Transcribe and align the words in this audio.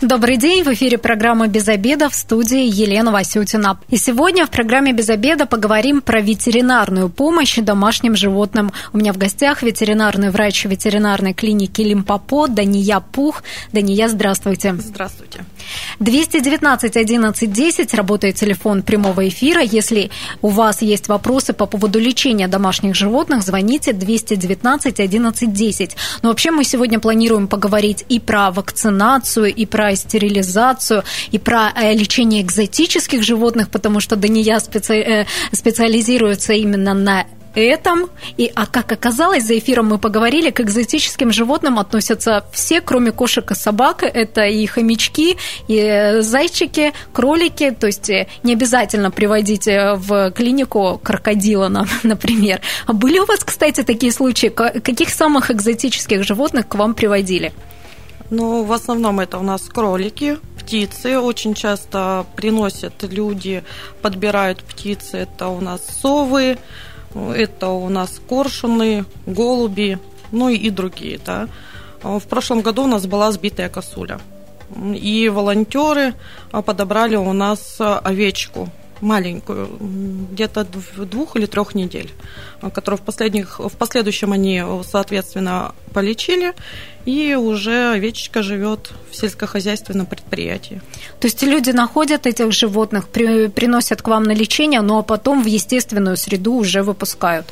Добрый 0.00 0.36
день, 0.36 0.62
в 0.62 0.68
эфире 0.74 0.96
программа 0.96 1.48
«Без 1.48 1.66
обеда» 1.66 2.08
в 2.08 2.14
студии 2.14 2.64
Елена 2.64 3.10
Васютина. 3.10 3.80
И 3.88 3.96
сегодня 3.96 4.46
в 4.46 4.50
программе 4.50 4.92
«Без 4.92 5.10
обеда» 5.10 5.44
поговорим 5.44 6.02
про 6.02 6.20
ветеринарную 6.20 7.08
помощь 7.08 7.56
домашним 7.56 8.14
животным. 8.14 8.70
У 8.92 8.98
меня 8.98 9.12
в 9.12 9.18
гостях 9.18 9.64
ветеринарный 9.64 10.30
врач 10.30 10.66
ветеринарной 10.66 11.34
клиники 11.34 11.82
Лимпопо 11.82 12.46
Дания 12.46 13.00
Пух. 13.00 13.42
Дания, 13.72 14.06
здравствуйте. 14.06 14.76
Здравствуйте. 14.78 15.44
219 15.98 16.96
11 16.96 17.52
10 17.52 17.94
работает 17.94 18.36
телефон 18.36 18.82
прямого 18.82 19.26
эфира. 19.26 19.62
Если 19.62 20.12
у 20.42 20.48
вас 20.48 20.80
есть 20.80 21.08
вопросы 21.08 21.52
по 21.52 21.66
поводу 21.66 21.98
лечения 21.98 22.46
домашних 22.46 22.94
животных, 22.94 23.42
звоните 23.42 23.92
219 23.92 25.00
11 25.00 25.52
10. 25.52 25.96
Но 26.22 26.28
вообще 26.28 26.52
мы 26.52 26.62
сегодня 26.62 27.00
планируем 27.00 27.48
поговорить 27.48 28.04
и 28.08 28.20
про 28.20 28.52
вакцинацию, 28.52 29.52
и 29.52 29.66
про 29.66 29.87
стерилизацию, 29.96 31.04
и 31.30 31.38
про 31.38 31.72
э, 31.74 31.94
лечение 31.94 32.42
экзотических 32.42 33.22
животных, 33.22 33.70
потому 33.70 34.00
что 34.00 34.16
Дания 34.16 34.58
специ... 34.60 34.94
Э, 34.94 35.26
специализируется 35.52 36.52
именно 36.52 36.94
на 36.94 37.24
этом. 37.54 38.08
И, 38.36 38.50
а 38.54 38.66
как 38.66 38.92
оказалось, 38.92 39.44
за 39.44 39.58
эфиром 39.58 39.86
мы 39.86 39.98
поговорили, 39.98 40.50
к 40.50 40.60
экзотическим 40.60 41.32
животным 41.32 41.78
относятся 41.78 42.44
все, 42.52 42.80
кроме 42.80 43.10
кошек 43.10 43.50
и 43.50 43.54
собак. 43.54 44.02
Это 44.02 44.46
и 44.46 44.66
хомячки, 44.66 45.36
и 45.66 45.76
э, 45.76 46.22
зайчики, 46.22 46.92
кролики. 47.12 47.70
То 47.70 47.86
есть 47.86 48.10
не 48.42 48.52
обязательно 48.52 49.10
приводить 49.10 49.66
в 49.66 50.30
клинику 50.32 51.00
крокодила, 51.02 51.68
например. 52.02 52.60
А 52.86 52.92
были 52.92 53.18
у 53.18 53.26
вас, 53.26 53.40
кстати, 53.44 53.82
такие 53.82 54.12
случаи? 54.12 54.48
Каких 54.48 55.10
самых 55.10 55.50
экзотических 55.50 56.22
животных 56.24 56.68
к 56.68 56.74
вам 56.74 56.94
приводили? 56.94 57.52
Ну, 58.30 58.62
в 58.64 58.72
основном 58.72 59.20
это 59.20 59.38
у 59.38 59.42
нас 59.42 59.62
кролики, 59.62 60.38
птицы. 60.58 61.18
Очень 61.18 61.54
часто 61.54 62.26
приносят 62.36 63.02
люди, 63.02 63.64
подбирают 64.02 64.62
птицы. 64.62 65.18
Это 65.18 65.48
у 65.48 65.60
нас 65.60 65.80
совы, 66.02 66.58
это 67.14 67.68
у 67.68 67.88
нас 67.88 68.20
коршуны, 68.28 69.04
голуби, 69.26 69.98
ну 70.30 70.50
и 70.50 70.70
другие. 70.70 71.18
Да. 71.24 71.48
В 72.02 72.22
прошлом 72.28 72.60
году 72.60 72.84
у 72.84 72.86
нас 72.86 73.06
была 73.06 73.32
сбитая 73.32 73.68
косуля. 73.68 74.20
И 74.94 75.30
волонтеры 75.30 76.14
подобрали 76.50 77.16
у 77.16 77.32
нас 77.32 77.76
овечку 77.78 78.68
маленькую, 79.00 79.68
где-то 80.32 80.64
двух 80.64 81.36
или 81.36 81.46
трех 81.46 81.74
недель, 81.74 82.10
которую 82.74 82.98
в, 82.98 83.02
последних, 83.02 83.58
в 83.58 83.76
последующем 83.76 84.32
они, 84.32 84.62
соответственно, 84.84 85.74
полечили, 85.92 86.54
и 87.04 87.34
уже 87.34 87.92
овечка 87.92 88.42
живет 88.42 88.90
в 89.10 89.16
сельскохозяйственном 89.16 90.06
предприятии. 90.06 90.80
То 91.20 91.26
есть 91.26 91.42
люди 91.42 91.70
находят 91.70 92.26
этих 92.26 92.52
животных, 92.52 93.08
при, 93.08 93.48
приносят 93.48 94.02
к 94.02 94.08
вам 94.08 94.24
на 94.24 94.32
лечение, 94.32 94.82
но 94.82 95.02
потом 95.02 95.42
в 95.42 95.46
естественную 95.46 96.16
среду 96.16 96.54
уже 96.54 96.82
выпускают? 96.82 97.46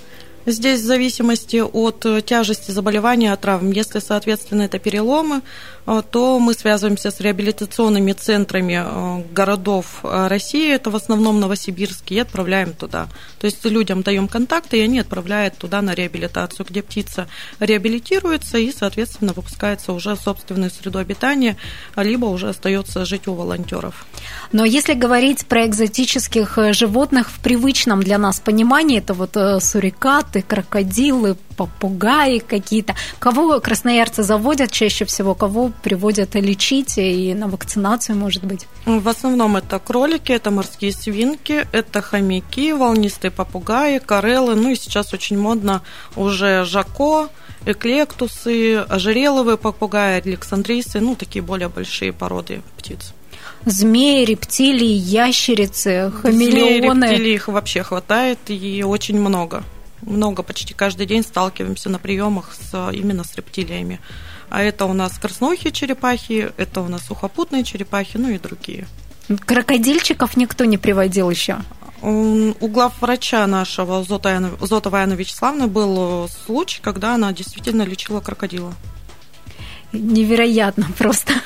Здесь 0.46 0.80
в 0.80 0.84
зависимости 0.84 1.56
от 1.56 2.06
тяжести 2.24 2.70
заболевания, 2.70 3.32
от 3.32 3.40
травм. 3.40 3.70
Если, 3.72 3.98
соответственно, 3.98 4.62
это 4.62 4.78
переломы, 4.78 5.42
Э, 5.86 6.02
то 6.08 6.38
мы 6.38 6.54
связываемся 6.54 7.10
с 7.10 7.20
реабилитационными 7.20 8.12
центрами 8.12 8.82
э, 8.84 9.24
городов 9.32 10.00
э, 10.02 10.26
России, 10.28 10.72
это 10.72 10.90
в 10.90 10.96
основном 10.96 11.40
Новосибирск, 11.40 12.10
и 12.10 12.18
отправляем 12.18 12.72
туда. 12.72 13.08
То 13.38 13.46
есть 13.46 13.64
людям 13.64 14.02
даем 14.02 14.28
контакты, 14.28 14.78
и 14.78 14.82
они 14.82 14.98
отправляют 14.98 15.56
туда 15.56 15.82
на 15.82 15.94
реабилитацию, 15.94 16.66
где 16.68 16.82
птица 16.82 17.28
реабилитируется 17.60 18.58
и, 18.58 18.72
соответственно, 18.72 19.32
выпускается 19.32 19.92
уже 19.92 20.16
в 20.16 20.20
собственную 20.20 20.70
среду 20.70 20.98
обитания, 20.98 21.56
либо 21.96 22.26
уже 22.26 22.48
остается 22.48 23.04
жить 23.04 23.28
у 23.28 23.34
волонтеров. 23.34 24.06
Но 24.52 24.64
если 24.64 24.94
говорить 24.94 25.46
про 25.46 25.66
экзотических 25.66 26.58
животных 26.72 27.30
в 27.30 27.38
привычном 27.40 28.02
для 28.02 28.18
нас 28.18 28.40
понимании, 28.40 28.98
это 28.98 29.14
вот 29.14 29.36
сурикаты, 30.36 30.42
крокодилы, 30.42 31.36
попугаи 31.56 32.38
какие-то. 32.38 32.94
Кого 33.18 33.60
красноярцы 33.60 34.22
заводят 34.22 34.70
чаще 34.70 35.04
всего, 35.04 35.34
кого 35.34 35.72
приводят 35.82 36.34
лечить 36.34 36.98
и 36.98 37.34
на 37.34 37.48
вакцинацию, 37.48 38.16
может 38.16 38.44
быть? 38.44 38.66
В 38.84 39.08
основном 39.08 39.56
это 39.56 39.78
кролики, 39.78 40.32
это 40.32 40.50
морские 40.50 40.92
свинки, 40.92 41.66
это 41.72 42.02
хомяки, 42.02 42.72
волнистые 42.72 43.30
попугаи, 43.30 43.98
карелы, 43.98 44.54
ну 44.54 44.70
и 44.70 44.76
сейчас 44.76 45.14
очень 45.14 45.38
модно 45.38 45.82
уже 46.16 46.64
жако, 46.64 47.28
эклектусы, 47.64 48.76
ожереловые 48.76 49.56
попугаи, 49.56 50.20
александрийцы, 50.24 51.00
ну 51.00 51.14
такие 51.14 51.42
более 51.42 51.68
большие 51.68 52.12
породы 52.12 52.62
птиц 52.76 53.12
змеи, 53.64 54.24
рептилии, 54.24 54.86
ящерицы, 54.86 56.12
хамелеоны. 56.22 57.08
Змеи, 57.08 57.10
рептилий 57.10 57.34
их 57.34 57.48
вообще 57.48 57.82
хватает 57.82 58.38
и 58.46 58.84
очень 58.86 59.20
много 59.20 59.64
много, 60.06 60.42
почти 60.42 60.72
каждый 60.74 61.06
день 61.06 61.22
сталкиваемся 61.22 61.90
на 61.90 61.98
приемах 61.98 62.54
с, 62.54 62.90
именно 62.92 63.24
с 63.24 63.34
рептилиями. 63.34 64.00
А 64.48 64.62
это 64.62 64.86
у 64.86 64.92
нас 64.92 65.18
красноухие 65.18 65.72
черепахи, 65.72 66.52
это 66.56 66.80
у 66.80 66.88
нас 66.88 67.06
сухопутные 67.06 67.64
черепахи, 67.64 68.16
ну 68.16 68.30
и 68.30 68.38
другие. 68.38 68.86
Крокодильчиков 69.44 70.36
никто 70.36 70.64
не 70.64 70.78
приводил 70.78 71.30
еще? 71.30 71.58
У 72.02 72.68
главврача 72.68 73.46
нашего 73.46 74.04
Зотова 74.04 74.98
Яна 74.98 75.14
Вячеславовны 75.14 75.66
был 75.66 76.28
случай, 76.28 76.80
когда 76.80 77.14
она 77.14 77.32
действительно 77.32 77.82
лечила 77.82 78.20
крокодила 78.20 78.74
невероятно 79.98 80.86
просто. 80.98 81.32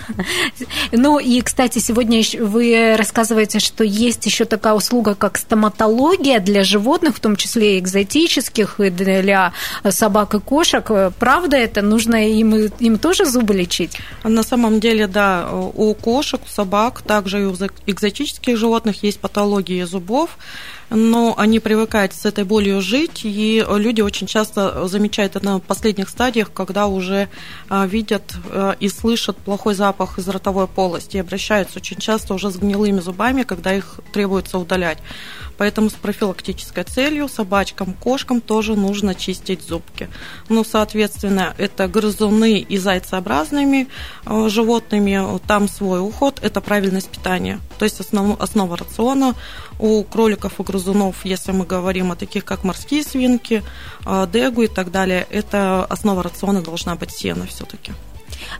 Ну 0.93 1.19
и, 1.19 1.41
кстати, 1.41 1.78
сегодня 1.78 2.22
вы 2.41 2.97
рассказываете, 2.97 3.61
что 3.61 3.84
есть 3.84 4.27
еще 4.27 4.44
такая 4.44 4.75
услуга, 4.75 5.15
как 5.15 5.38
стоматология 5.38 6.41
для 6.41 6.65
животных, 6.65 7.16
в 7.16 7.21
том 7.21 7.37
числе 7.37 7.78
экзотических, 7.78 8.81
и 8.81 8.91
для 8.91 9.53
собак 9.89 10.34
и 10.34 10.41
кошек. 10.41 10.91
Правда 11.19 11.56
это? 11.56 11.83
Нужно 11.83 12.28
им, 12.28 12.55
им 12.55 12.99
тоже 12.99 13.25
зубы 13.25 13.55
лечить? 13.55 13.97
На 14.25 14.43
самом 14.43 14.81
деле, 14.81 15.06
да, 15.06 15.49
у 15.53 15.94
кошек, 15.94 16.41
у 16.44 16.49
собак, 16.49 17.03
также 17.03 17.43
и 17.43 17.44
у 17.44 17.55
экзотических 17.87 18.56
животных 18.56 19.03
есть 19.03 19.21
патологии 19.21 19.83
зубов 19.84 20.37
но 20.91 21.34
они 21.37 21.61
привыкают 21.61 22.12
с 22.12 22.25
этой 22.27 22.45
болью 22.45 22.81
жить, 22.81 23.21
и 23.25 23.65
люди 23.69 24.01
очень 24.01 24.27
часто 24.27 24.87
замечают 24.89 25.37
это 25.37 25.45
на 25.45 25.59
последних 25.61 26.09
стадиях, 26.09 26.53
когда 26.53 26.89
уже 26.89 27.28
а, 27.69 27.87
видят 27.87 28.34
а, 28.51 28.77
и 28.81 28.89
слышат 28.89 29.37
плохой 29.37 29.75
запах 29.75 30.19
из 30.19 30.28
ротовой 30.28 30.67
полости, 30.67 31.17
и 31.17 31.21
обращаются 31.21 31.78
очень 31.78 31.99
часто 31.99 32.34
уже 32.34 32.51
с 32.51 32.56
гнилыми 32.56 33.01
зубами, 33.01 33.45
когда 33.45 33.75
их 33.75 34.01
требуется 34.12 34.59
удалять. 34.59 34.99
Поэтому 35.60 35.91
с 35.91 35.93
профилактической 35.93 36.84
целью 36.84 37.28
собачкам, 37.28 37.93
кошкам 37.93 38.41
тоже 38.41 38.76
нужно 38.76 39.15
чистить 39.15 39.60
зубки. 39.60 40.09
Ну, 40.48 40.65
соответственно, 40.65 41.54
это 41.59 41.87
грызуны 41.87 42.60
и 42.60 42.78
зайцеобразными 42.78 43.87
э, 44.25 44.48
животными, 44.48 45.38
там 45.47 45.69
свой 45.69 46.00
уход, 46.00 46.38
это 46.41 46.62
правильность 46.62 47.10
питания. 47.10 47.60
То 47.78 47.84
есть 47.84 48.00
основ, 48.00 48.41
основа 48.41 48.75
рациона 48.78 49.34
у 49.78 50.03
кроликов 50.03 50.59
и 50.60 50.62
грызунов, 50.62 51.26
если 51.26 51.53
мы 51.53 51.66
говорим 51.66 52.10
о 52.10 52.16
таких, 52.16 52.47
как 52.47 52.65
морские 52.65 53.03
свинки, 53.03 53.62
э, 54.06 54.27
дегу 54.32 54.62
и 54.62 54.66
так 54.66 54.91
далее, 54.91 55.27
это 55.28 55.84
основа 55.84 56.22
рациона 56.22 56.62
должна 56.62 56.94
быть 56.94 57.10
сено 57.10 57.44
все-таки. 57.47 57.92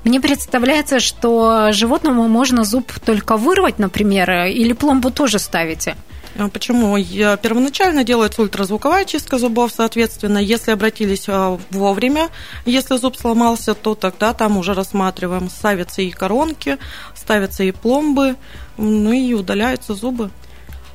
Мне 0.05 0.21
представляется, 0.21 1.01
что 1.01 1.73
животному 1.73 2.29
можно 2.29 2.65
зуб 2.65 2.93
только 3.03 3.39
вырвать, 3.39 3.79
например, 3.79 4.31
или 4.49 4.75
пломбу 4.75 5.11
тоже 5.11 5.39
ставите. 5.39 5.97
А 6.39 6.49
почему? 6.49 6.97
Первоначально 7.43 8.05
делается 8.05 8.43
ультразвуковая 8.43 9.05
чистка 9.05 9.39
зубов, 9.39 9.73
соответственно, 9.75 10.39
если 10.39 10.71
обратились 10.71 11.25
а, 11.29 11.59
вовремя, 11.71 12.29
если 12.65 12.97
зуб 12.97 13.17
сломался, 13.17 13.75
то 13.75 13.95
тогда 13.95 14.33
там 14.33 14.57
уже 14.57 14.75
рассматриваем, 14.75 15.51
ставятся 15.51 16.03
и 16.03 16.11
коронки, 16.11 16.79
ставятся 17.15 17.65
и 17.65 17.73
пломбы, 17.73 18.37
ну 18.77 19.13
и 19.13 19.35
удаляются 19.35 19.95
зубы. 19.95 20.31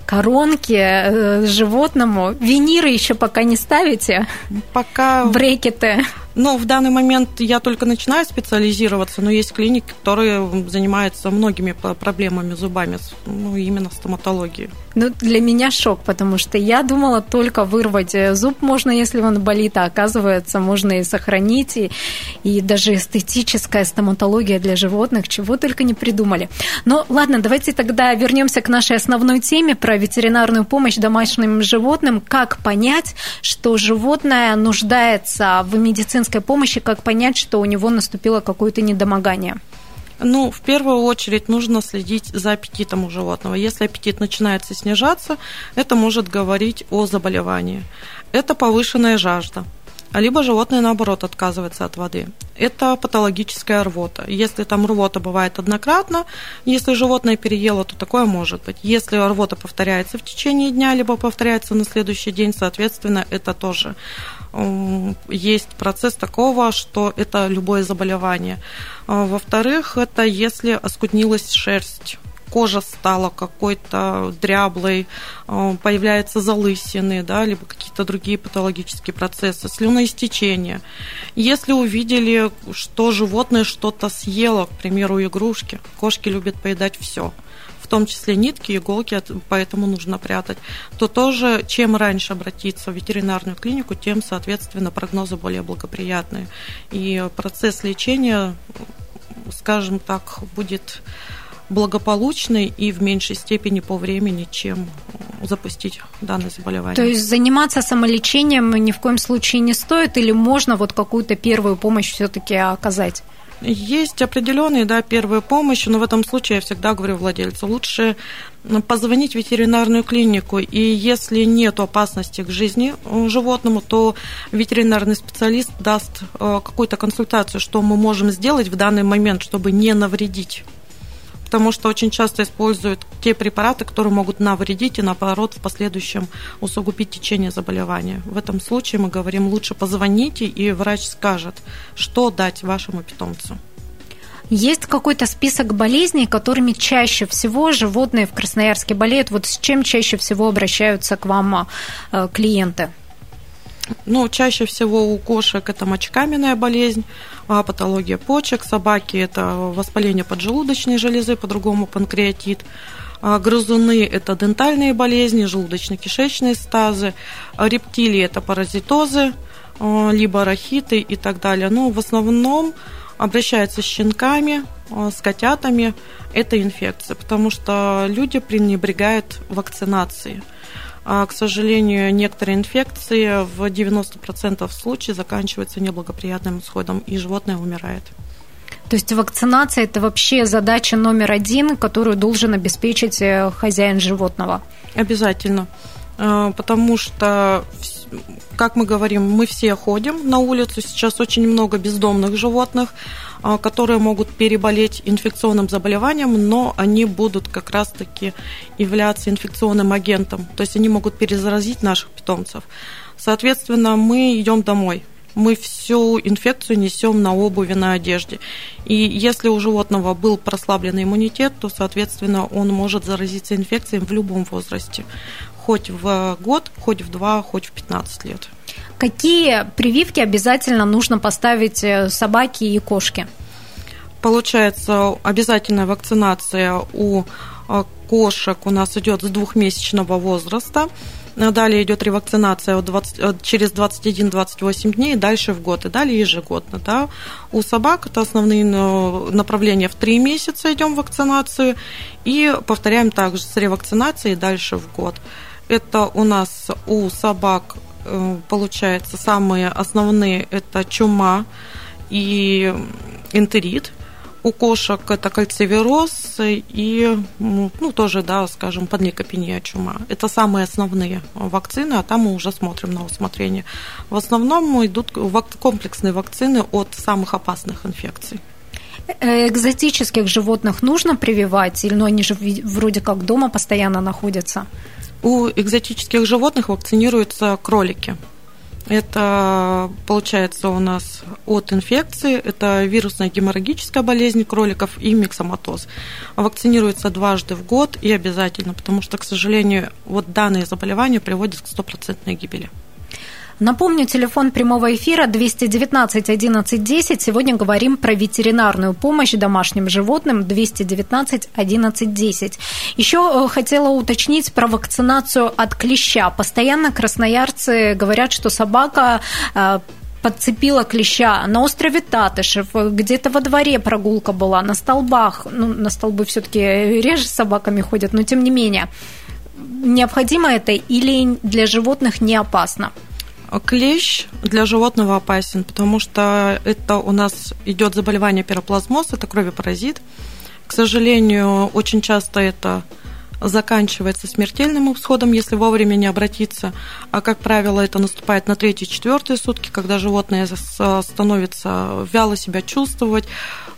Коронки 0.06 0.78
э, 0.78 1.46
животному, 1.48 2.32
виниры 2.32 2.90
еще 2.90 3.16
пока 3.16 3.44
не 3.44 3.56
ставите? 3.56 4.28
Пока... 4.72 5.26
Брекеты? 5.26 6.06
Ну, 6.36 6.58
в 6.58 6.66
данный 6.66 6.90
момент 6.90 7.40
я 7.40 7.60
только 7.62 7.86
начинаю 7.86 8.26
специализироваться, 8.26 9.22
но 9.22 9.32
есть 9.32 9.54
клиники, 9.54 9.86
которые 9.88 10.70
занимаются 10.70 11.32
многими 11.32 11.72
проблемами 11.72 12.54
зубами, 12.54 12.98
ну, 13.26 13.56
именно 13.56 13.90
стоматологией. 13.90 14.70
Ну, 14.96 15.10
для 15.20 15.42
меня 15.42 15.72
шок, 15.72 16.02
потому 16.06 16.38
что 16.38 16.58
я 16.58 16.84
думала, 16.84 17.22
только 17.22 17.66
вырвать 17.66 18.16
э, 18.16 18.34
зуб 18.34 18.62
можно, 18.62 18.92
если 18.92 19.20
он 19.20 19.42
болит, 19.42 19.76
а 19.78 19.86
оказывается, 19.86 20.60
можно 20.60 21.00
и 21.00 21.04
сохранить, 21.04 21.76
и, 21.76 21.92
и 22.44 22.62
даже 22.62 22.94
эстетическая 22.94 23.84
стоматология 23.84 24.58
для 24.60 24.78
животных, 24.78 25.28
чего 25.28 25.58
только 25.58 25.84
не 25.84 25.94
придумали. 25.94 26.50
Но 26.86 27.06
ладно, 27.10 27.40
давайте 27.40 27.74
тогда 27.74 28.14
вернемся 28.14 28.62
к 28.62 28.70
нашей 28.70 28.96
основной 28.96 29.42
теме 29.42 29.76
про 29.76 29.98
ветеринарную 29.98 30.64
помощь 30.64 30.96
домашним 30.96 31.62
животным. 31.62 32.22
Как 32.22 32.58
понять, 32.64 33.16
что 33.42 33.78
животное 33.78 34.56
нуждается 34.56 35.66
в 35.70 35.78
медицинском 35.78 36.25
медицинской 36.25 36.42
помощи, 36.42 36.80
как 36.80 37.04
понять, 37.04 37.38
что 37.38 37.60
у 37.60 37.66
него 37.66 37.89
наступило 37.89 38.39
какое-то 38.42 38.81
недомогание? 38.81 39.56
Ну, 40.19 40.50
в 40.50 40.62
первую 40.62 41.04
очередь 41.04 41.50
нужно 41.50 41.81
следить 41.81 42.27
за 42.33 42.54
аппетитом 42.54 43.04
у 43.06 43.10
животного. 43.10 43.56
Если 43.56 43.86
аппетит 43.86 44.19
начинается 44.19 44.74
снижаться, 44.74 45.38
это 45.75 45.95
может 45.95 46.30
говорить 46.30 46.86
о 46.89 47.06
заболевании. 47.06 47.83
Это 48.31 48.56
повышенная 48.56 49.18
жажда 49.18 49.66
либо 50.19 50.44
животное, 50.44 50.81
наоборот, 50.81 51.24
отказывается 51.24 51.86
от 51.86 51.98
воды. 51.98 52.27
Это 52.57 52.95
патологическая 52.95 53.83
рвота. 53.83 54.24
Если 54.27 54.63
там 54.63 54.86
рвота 54.86 55.19
бывает 55.19 55.60
однократно, 55.60 56.25
если 56.63 56.94
животное 56.94 57.36
переело, 57.36 57.83
то 57.83 57.95
такое 57.95 58.25
может 58.25 58.63
быть. 58.63 58.77
Если 58.81 59.18
рвота 59.18 59.56
повторяется 59.56 60.18
в 60.18 60.24
течение 60.24 60.72
дня, 60.72 60.94
либо 60.94 61.18
повторяется 61.18 61.75
на 61.75 61.83
следующий 61.83 62.31
день, 62.31 62.54
соответственно, 62.57 63.25
это 63.30 63.54
тоже 63.54 63.95
есть 65.28 65.69
процесс 65.78 66.13
такого, 66.16 66.72
что 66.72 67.13
это 67.18 67.48
любое 67.48 67.84
заболевание. 67.84 68.60
А, 69.07 69.25
во-вторых, 69.25 69.98
это 69.98 70.24
если 70.24 70.80
оскуднилась 70.81 71.52
шерсть 71.52 72.18
кожа 72.56 72.80
стала 72.80 73.30
какой-то 73.30 74.34
дряблой, 74.42 75.07
э, 75.48 75.75
появляются 75.84 76.40
залысины, 76.40 77.22
да, 77.22 77.44
либо 77.44 77.66
какие-то 77.66 78.06
другие 78.06 78.38
патологические 78.38 79.13
процессы, 79.13 79.68
слюноистечение. 79.68 80.80
Если 81.36 81.74
увидели, 81.74 82.50
что 82.72 83.12
животное 83.12 83.66
что-то 83.66 84.08
съело, 84.08 84.68
к 84.68 84.69
примеру, 84.69 85.22
игрушки, 85.22 85.81
кошки 85.98 86.30
любят 86.30 86.56
поедать 86.56 86.98
все 86.98 87.34
в 87.86 87.88
том 87.88 88.08
числе 88.08 88.36
нитки, 88.36 88.76
иголки, 88.76 89.22
поэтому 89.48 89.86
нужно 89.86 90.18
прятать, 90.18 90.58
то 90.98 91.08
тоже 91.08 91.64
чем 91.68 91.96
раньше 91.96 92.34
обратиться 92.34 92.92
в 92.92 92.96
ветеринарную 92.96 93.56
клинику, 93.56 93.94
тем, 93.94 94.24
соответственно, 94.24 94.90
прогнозы 94.90 95.36
более 95.36 95.62
благоприятные. 95.62 96.48
И 96.92 97.24
процесс 97.36 97.84
лечения, 97.84 98.56
скажем 99.52 100.00
так, 100.00 100.40
будет 100.56 101.04
благополучной 101.70 102.74
и 102.76 102.92
в 102.92 103.04
меньшей 103.04 103.36
степени 103.36 103.82
по 103.82 103.98
времени, 103.98 104.48
чем 104.50 104.90
запустить 105.44 106.02
данное 106.22 106.50
заболевание. 106.50 106.96
То 106.96 107.04
есть 107.04 107.28
заниматься 107.28 107.84
самолечением 107.84 108.72
ни 108.74 108.92
в 108.92 109.00
коем 109.00 109.20
случае 109.20 109.60
не 109.60 109.76
стоит 109.76 110.18
или 110.18 110.32
можно 110.32 110.76
вот 110.76 110.94
какую-то 110.94 111.36
первую 111.36 111.76
помощь 111.76 112.12
все-таки 112.12 112.56
оказать? 112.56 113.24
Есть 113.62 114.22
определенные, 114.22 114.86
да, 114.86 115.02
первая 115.02 115.42
помощь, 115.42 115.86
но 115.86 116.00
в 116.00 116.04
этом 116.04 116.24
случае 116.24 116.57
я 116.57 116.62
всегда 116.62 116.94
говорю 116.94 117.16
владельцу, 117.16 117.68
лучше 117.68 118.16
позвонить 118.88 119.34
в 119.34 119.36
ветеринарную 119.36 120.04
клинику, 120.04 120.60
и 120.60 120.80
если 120.80 121.44
нет 121.44 121.80
опасности 121.80 122.44
к 122.44 122.50
жизни 122.50 122.96
животному, 123.28 123.81
то 123.81 124.16
ветеринарный 124.52 125.16
специалист 125.16 125.72
даст 125.80 126.24
э, 126.40 126.60
какую-то 126.63 126.98
консультацию, 126.98 127.62
что 127.62 127.81
мы 127.81 127.96
можем 127.96 128.31
сделать 128.31 128.68
в 128.68 128.75
данный 128.75 129.04
момент, 129.04 129.44
чтобы 129.44 129.72
не 129.72 129.94
навредить 129.94 130.63
потому 131.56 131.72
что 131.72 131.88
очень 131.88 132.12
часто 132.12 132.44
используют 132.44 133.07
те 133.22 133.34
препараты, 133.34 133.86
которые 133.86 134.12
могут 134.12 134.42
навредить 134.42 135.00
и, 135.00 135.02
наоборот, 135.02 135.54
в 135.54 135.62
последующем 135.62 136.28
усугубить 136.60 137.12
течение 137.12 137.50
заболевания. 137.50 138.22
В 138.25 138.38
этом 138.38 138.60
случае 138.60 139.00
мы 139.00 139.07
говорим, 139.07 139.48
лучше 139.48 139.74
позвоните, 139.74 140.44
и 140.48 140.74
врач 140.74 141.07
скажет, 141.07 141.56
что 141.96 142.30
дать 142.30 142.62
вашему 142.62 143.04
питомцу. 143.04 143.57
Есть 144.50 144.86
какой-то 144.86 145.28
список 145.28 145.74
болезней, 145.74 146.28
которыми 146.28 146.74
чаще 146.74 147.25
всего 147.25 147.72
животные 147.72 148.28
в 148.28 148.34
Красноярске 148.34 148.94
болеют? 148.94 149.31
Вот 149.31 149.46
с 149.46 149.58
чем 149.58 149.84
чаще 149.84 150.18
всего 150.18 150.50
обращаются 150.50 151.16
к 151.16 151.25
вам 151.25 151.69
э, 152.12 152.28
клиенты? 152.34 152.90
Ну, 154.06 154.28
чаще 154.30 154.66
всего 154.66 155.14
у 155.14 155.18
кошек 155.18 155.68
это 155.70 155.86
мочекаменная 155.86 156.56
болезнь, 156.56 157.04
а 157.48 157.62
патология 157.62 158.18
почек, 158.18 158.64
собаки 158.64 159.18
это 159.18 159.46
воспаление 159.46 160.24
поджелудочной 160.24 160.98
железы, 160.98 161.36
по-другому 161.36 161.86
панкреатит, 161.86 162.66
а 163.22 163.38
грызуны– 163.40 164.04
это 164.12 164.36
дентальные 164.36 164.94
болезни, 164.94 165.46
желудочно-кишечные 165.46 166.56
стазы, 166.56 167.14
а 167.56 167.68
рептилии– 167.70 168.22
это 168.24 168.42
паразитозы, 168.42 169.34
либо 169.80 170.46
рахиты 170.46 171.00
и 171.00 171.16
так 171.16 171.40
далее. 171.40 171.70
Но 171.70 171.90
в 171.90 172.00
основном 172.00 172.74
обращаются 173.18 173.82
с 173.82 173.86
щенками, 173.86 174.64
с 174.90 175.22
котятами– 175.22 175.94
это 176.34 176.62
инфекция, 176.62 177.16
потому 177.16 177.50
что 177.50 178.06
люди 178.10 178.40
пренебрегают 178.40 179.42
вакцинацией– 179.50 180.42
к 181.06 181.31
сожалению, 181.31 182.13
некоторые 182.13 182.57
инфекции 182.57 183.46
в 183.46 183.63
90% 183.66 184.68
случаев 184.72 185.16
заканчиваются 185.16 185.80
неблагоприятным 185.80 186.60
исходом, 186.60 187.00
и 187.06 187.18
животное 187.18 187.57
умирает. 187.57 188.04
То 188.90 188.96
есть 188.96 189.12
вакцинация– 189.13 189.84
это 189.86 190.00
вообще 190.00 190.46
задача 190.46 190.98
номер 190.98 191.31
один, 191.31 191.78
которую 191.78 192.16
должен 192.16 192.54
обеспечить 192.54 193.22
э, 193.22 193.52
хозяин 193.56 194.00
животного? 194.00 194.62
Обязательно. 194.96 195.68
А, 196.18 196.52
потому 196.52 196.98
что, 196.98 197.66
как 198.56 198.76
мы 198.76 198.86
говорим, 198.86 199.30
мы 199.30 199.46
все 199.46 199.76
ходим 199.76 200.30
на 200.30 200.40
улицу, 200.40 200.82
сейчас 200.82 201.20
очень 201.20 201.48
много 201.48 201.78
бездомных 201.78 202.38
животных, 202.38 202.94
а, 203.42 203.58
которые 203.58 204.00
могут 204.00 204.30
переболеть 204.30 205.02
инфекционным 205.06 205.68
заболеванием, 205.68 206.48
но 206.50 206.74
они 206.78 207.06
будут 207.06 207.48
как 207.48 207.72
раз-таки 207.72 208.34
являться 208.78 209.30
инфекционным 209.30 209.92
агентом, 209.92 210.48
то 210.56 210.62
есть 210.62 210.76
они 210.76 210.90
могут 210.90 211.18
перезаразить 211.18 211.84
наших 211.84 212.10
питомцев. 212.10 212.64
Соответственно, 213.18 213.98
мы 213.98 214.40
идем 214.40 214.64
домой, 214.64 215.04
мы 215.36 215.56
всю 215.56 216.18
инфекцию 216.18 216.80
несем 216.80 217.22
на 217.22 217.36
обуви, 217.36 217.74
на 217.74 217.92
одежде. 217.92 218.40
И 218.86 218.96
если 218.96 219.50
у 219.50 219.60
животного 219.60 220.14
был 220.14 220.38
прослабленный 220.38 221.04
иммунитет, 221.04 221.54
то, 221.60 221.68
соответственно, 221.68 222.46
он 222.46 222.70
может 222.70 223.04
заразиться 223.04 223.56
инфекцией 223.56 224.02
в 224.02 224.12
любом 224.12 224.46
возрасте 224.50 225.04
хоть 225.66 225.90
в 225.90 226.38
год, 226.40 226.72
хоть 226.80 227.02
в 227.02 227.10
два, 227.10 227.42
хоть 227.42 227.66
в 227.66 227.72
15 227.72 228.26
лет. 228.26 228.48
Какие 228.98 229.66
прививки 229.76 230.20
обязательно 230.20 230.86
нужно 230.86 231.18
поставить 231.18 231.84
э, 231.84 232.10
собаке 232.10 232.68
и 232.68 232.80
кошке? 232.80 233.28
Получается, 234.22 235.16
обязательная 235.24 235.86
вакцинация 235.86 236.82
у 236.94 237.24
э, 237.68 237.84
кошек 238.10 238.58
у 238.66 238.70
нас 238.70 238.96
идет 238.98 239.22
с 239.24 239.30
двухмесячного 239.30 240.18
возраста. 240.18 240.88
Далее 241.36 241.84
идет 241.84 242.01
ревакцинация 242.01 242.78
от 242.78 242.86
20, 242.86 243.42
через 243.42 243.74
21-28 243.74 244.96
дней, 244.96 245.16
дальше 245.18 245.51
в 245.51 245.62
год, 245.62 245.84
и 245.84 245.89
далее 245.89 246.18
ежегодно. 246.18 246.80
Да. 246.80 247.10
У 247.51 247.62
собак 247.62 248.06
это 248.06 248.22
основные 248.22 248.63
э, 248.63 249.32
направления 249.32 249.89
в 249.89 249.96
3 249.96 250.20
месяца 250.20 250.72
идем 250.72 250.96
вакцинацию, 250.96 251.75
и 252.24 252.56
повторяем 252.66 253.12
также 253.12 253.44
с 253.44 253.58
ревакцинацией 253.58 254.36
дальше 254.36 254.78
в 254.78 254.89
год. 254.96 255.16
Это 255.67 256.05
у 256.13 256.24
нас 256.24 256.67
у 256.88 257.10
собак 257.10 257.75
э, 258.05 258.38
получается 258.50 259.17
самые 259.17 259.67
основные 259.69 260.48
это 260.51 260.84
чума 260.84 261.45
и 262.10 262.74
энтерит. 263.34 263.91
У 264.43 264.51
кошек 264.51 265.01
это 265.10 265.31
кальцивироз 265.31 266.36
и, 266.39 267.17
ну, 267.39 267.91
тоже, 267.91 268.22
да, 268.22 268.48
скажем, 268.48 268.86
подлейкопения 268.86 269.60
чума. 269.60 269.95
Это 270.07 270.27
самые 270.27 270.65
основные 270.65 271.22
вакцины, 271.34 271.95
а 271.95 272.03
там 272.03 272.22
мы 272.22 272.36
уже 272.36 272.51
смотрим 272.51 272.91
на 272.91 273.03
усмотрение. 273.03 273.65
В 274.12 274.15
основном 274.15 274.86
идут 274.86 275.12
комплексные 275.60 276.13
вакцины 276.13 276.63
от 276.72 276.89
самых 276.93 277.34
опасных 277.34 277.88
инфекций. 277.88 278.39
Э, 279.19 279.48
экзотических 279.48 280.27
животных 280.27 280.84
нужно 280.84 281.15
прививать, 281.15 281.84
или 281.84 281.95
ну, 281.95 282.05
они 282.05 282.24
же 282.24 282.36
вроде 282.63 283.01
как 283.01 283.25
дома 283.25 283.50
постоянно 283.50 284.01
находятся? 284.01 284.65
У 285.25 285.50
экзотических 285.50 286.24
животных 286.27 286.70
вакцинируются 286.70 287.58
кролики. 287.60 288.15
Это 288.88 289.89
получается 290.05 290.70
у 290.70 290.77
нас 290.77 291.24
от 291.48 291.74
инфекции, 291.74 292.36
это 292.36 292.84
вирусная 292.84 293.32
геморрагическая 293.32 294.03
болезнь 294.03 294.46
кроликов 294.46 294.91
и 295.01 295.15
миксоматоз. 295.15 295.88
Вакцинируется 296.36 297.10
дважды 297.10 297.55
в 297.55 297.65
год 297.65 297.98
и 298.03 298.12
обязательно, 298.12 298.75
потому 298.75 299.01
что, 299.01 299.17
к 299.17 299.24
сожалению, 299.24 299.89
вот 300.05 300.32
данные 300.32 300.67
заболевания 300.67 301.20
приводят 301.20 301.60
к 301.62 301.67
стопроцентной 301.67 302.36
гибели. 302.36 302.70
Напомню, 303.60 304.06
телефон 304.06 304.52
прямого 304.52 304.94
эфира 304.96 305.28
219 305.28 306.30
11 306.30 306.84
10. 306.84 307.22
Сегодня 307.22 307.56
говорим 307.56 307.96
про 307.96 308.14
ветеринарную 308.14 308.94
помощь 308.94 309.32
домашним 309.32 309.88
животным 309.88 310.46
219 310.46 311.50
11 311.56 312.14
10. 312.14 312.60
Еще 312.98 313.48
хотела 313.48 313.90
уточнить 313.90 314.52
про 314.52 314.68
вакцинацию 314.68 315.54
от 315.56 315.74
клеща. 315.74 316.30
Постоянно 316.32 316.92
красноярцы 316.92 317.94
говорят, 317.96 318.34
что 318.34 318.50
собака 318.50 319.22
э, 319.54 319.80
подцепила 320.22 320.84
клеща 320.84 321.48
на 321.48 321.62
острове 321.62 322.02
Татышев, 322.02 322.68
где-то 322.74 323.30
во 323.30 323.40
дворе 323.40 323.80
прогулка 323.80 324.34
была, 324.34 324.62
на 324.64 324.74
столбах. 324.74 325.48
Ну, 325.50 325.68
на 325.68 325.90
столбы 325.90 326.26
все-таки 326.26 326.60
реже 326.60 327.24
с 327.24 327.32
собаками 327.32 327.80
ходят, 327.80 328.12
но 328.12 328.24
тем 328.24 328.44
не 328.44 328.52
менее. 328.52 328.90
Необходимо 329.58 330.52
это 330.52 330.74
или 330.74 331.38
для 331.42 331.68
животных 331.68 332.20
не 332.20 332.36
опасно? 332.36 332.92
Клещ 333.66 334.28
для 334.44 334.66
животного 334.66 335.16
опасен, 335.16 335.64
потому 335.64 336.00
что 336.00 336.60
это 336.66 336.98
у 336.98 337.12
нас 337.12 337.54
идет 337.66 337.96
заболевание 337.96 338.44
пироплазмоз, 338.44 339.14
это 339.14 339.28
кровопаразит. 339.28 340.02
К 340.68 340.74
сожалению, 340.74 341.68
очень 341.68 342.02
часто 342.02 342.40
это 342.40 342.84
заканчивается 343.42 344.27
смертельным 344.27 344.92
исходом, 344.94 345.32
если 345.32 345.56
вовремя 345.56 345.96
не 345.96 346.06
обратиться. 346.06 346.74
А, 347.12 347.22
как 347.22 347.39
правило, 347.39 347.82
это 347.82 348.00
наступает 348.00 348.48
на 348.48 348.56
третьи-четвертые 348.56 349.38
сутки, 349.38 349.70
когда 349.72 350.00
животное 350.00 350.48
становится 350.48 352.08
вяло 352.12 352.36
себя 352.36 352.62
чувствовать, 352.62 353.25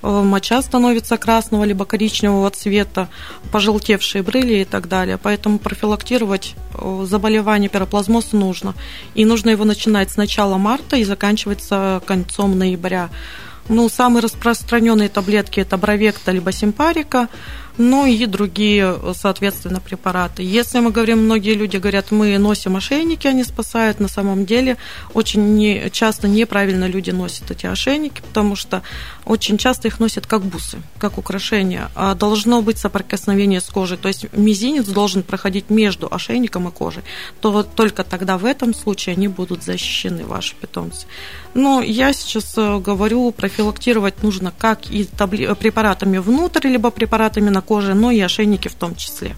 э, 0.01 0.07
моча 0.07 0.61
становится 0.61 1.17
красного 1.17 1.63
либо 1.63 1.85
коричневого 1.85 2.49
цвета, 2.51 3.09
пожелтевшие 3.51 4.23
брыли 4.23 4.61
и 4.61 4.65
так 4.65 4.87
далее. 4.87 5.17
Поэтому 5.17 5.59
профилактировать 5.59 6.55
э, 6.73 7.05
заболевание 7.07 7.69
пироплазмоза 7.69 8.35
нужно. 8.35 8.73
И 9.15 9.25
нужно 9.25 9.49
его 9.49 9.65
начинать 9.65 10.11
с 10.11 10.17
начала 10.17 10.57
марта 10.57 10.97
и 10.97 11.03
заканчиваться 11.03 12.01
концом 12.05 12.57
ноября. 12.57 13.09
Ну, 13.69 13.89
самые 13.89 14.21
распространенные 14.23 15.09
таблетки 15.09 15.59
это 15.59 15.77
бровекта 15.77 16.31
либо 16.31 16.51
симпарика 16.51 17.27
ну 17.77 18.05
и 18.05 18.25
другие, 18.25 18.95
соответственно, 19.13 19.79
препараты. 19.79 20.43
Если 20.43 20.79
мы 20.79 20.91
говорим, 20.91 21.23
многие 21.23 21.53
люди 21.53 21.77
говорят, 21.77 22.11
мы 22.11 22.37
носим 22.37 22.75
ошейники, 22.75 23.27
они 23.27 23.43
спасают, 23.43 23.99
на 23.99 24.07
самом 24.07 24.45
деле 24.45 24.77
очень 25.13 25.55
не, 25.55 25.89
часто 25.91 26.27
неправильно 26.27 26.87
люди 26.87 27.11
носят 27.11 27.51
эти 27.51 27.65
ошейники, 27.65 28.21
потому 28.21 28.55
что 28.55 28.81
очень 29.25 29.57
часто 29.57 29.87
их 29.87 29.99
носят 29.99 30.25
как 30.25 30.43
бусы, 30.43 30.77
как 30.97 31.17
украшения. 31.17 31.89
А 31.95 32.15
должно 32.15 32.61
быть 32.61 32.77
соприкосновение 32.77 33.61
с 33.61 33.65
кожей, 33.65 33.97
то 33.97 34.07
есть 34.07 34.25
мизинец 34.33 34.85
должен 34.87 35.23
проходить 35.23 35.69
между 35.69 36.07
ошейником 36.09 36.67
и 36.67 36.71
кожей. 36.71 37.03
То 37.41 37.63
только 37.63 38.03
тогда 38.03 38.37
в 38.37 38.45
этом 38.45 38.73
случае 38.73 39.13
они 39.13 39.27
будут 39.27 39.63
защищены, 39.63 40.25
ваши 40.25 40.55
питомцы. 40.55 41.05
Но 41.53 41.81
я 41.81 42.13
сейчас 42.13 42.53
э, 42.57 42.79
говорю, 42.79 43.31
профилактировать 43.31 44.21
нужно 44.23 44.53
как 44.57 44.91
и 44.91 45.03
табли- 45.03 45.55
препаратами 45.55 46.19
внутрь, 46.19 46.67
либо 46.67 46.91
препаратами 46.91 47.49
на 47.49 47.61
коже, 47.67 47.93
но 47.93 48.11
и 48.11 48.19
ошейники 48.19 48.69
в 48.69 48.75
том 48.75 48.95
числе. 48.95 49.35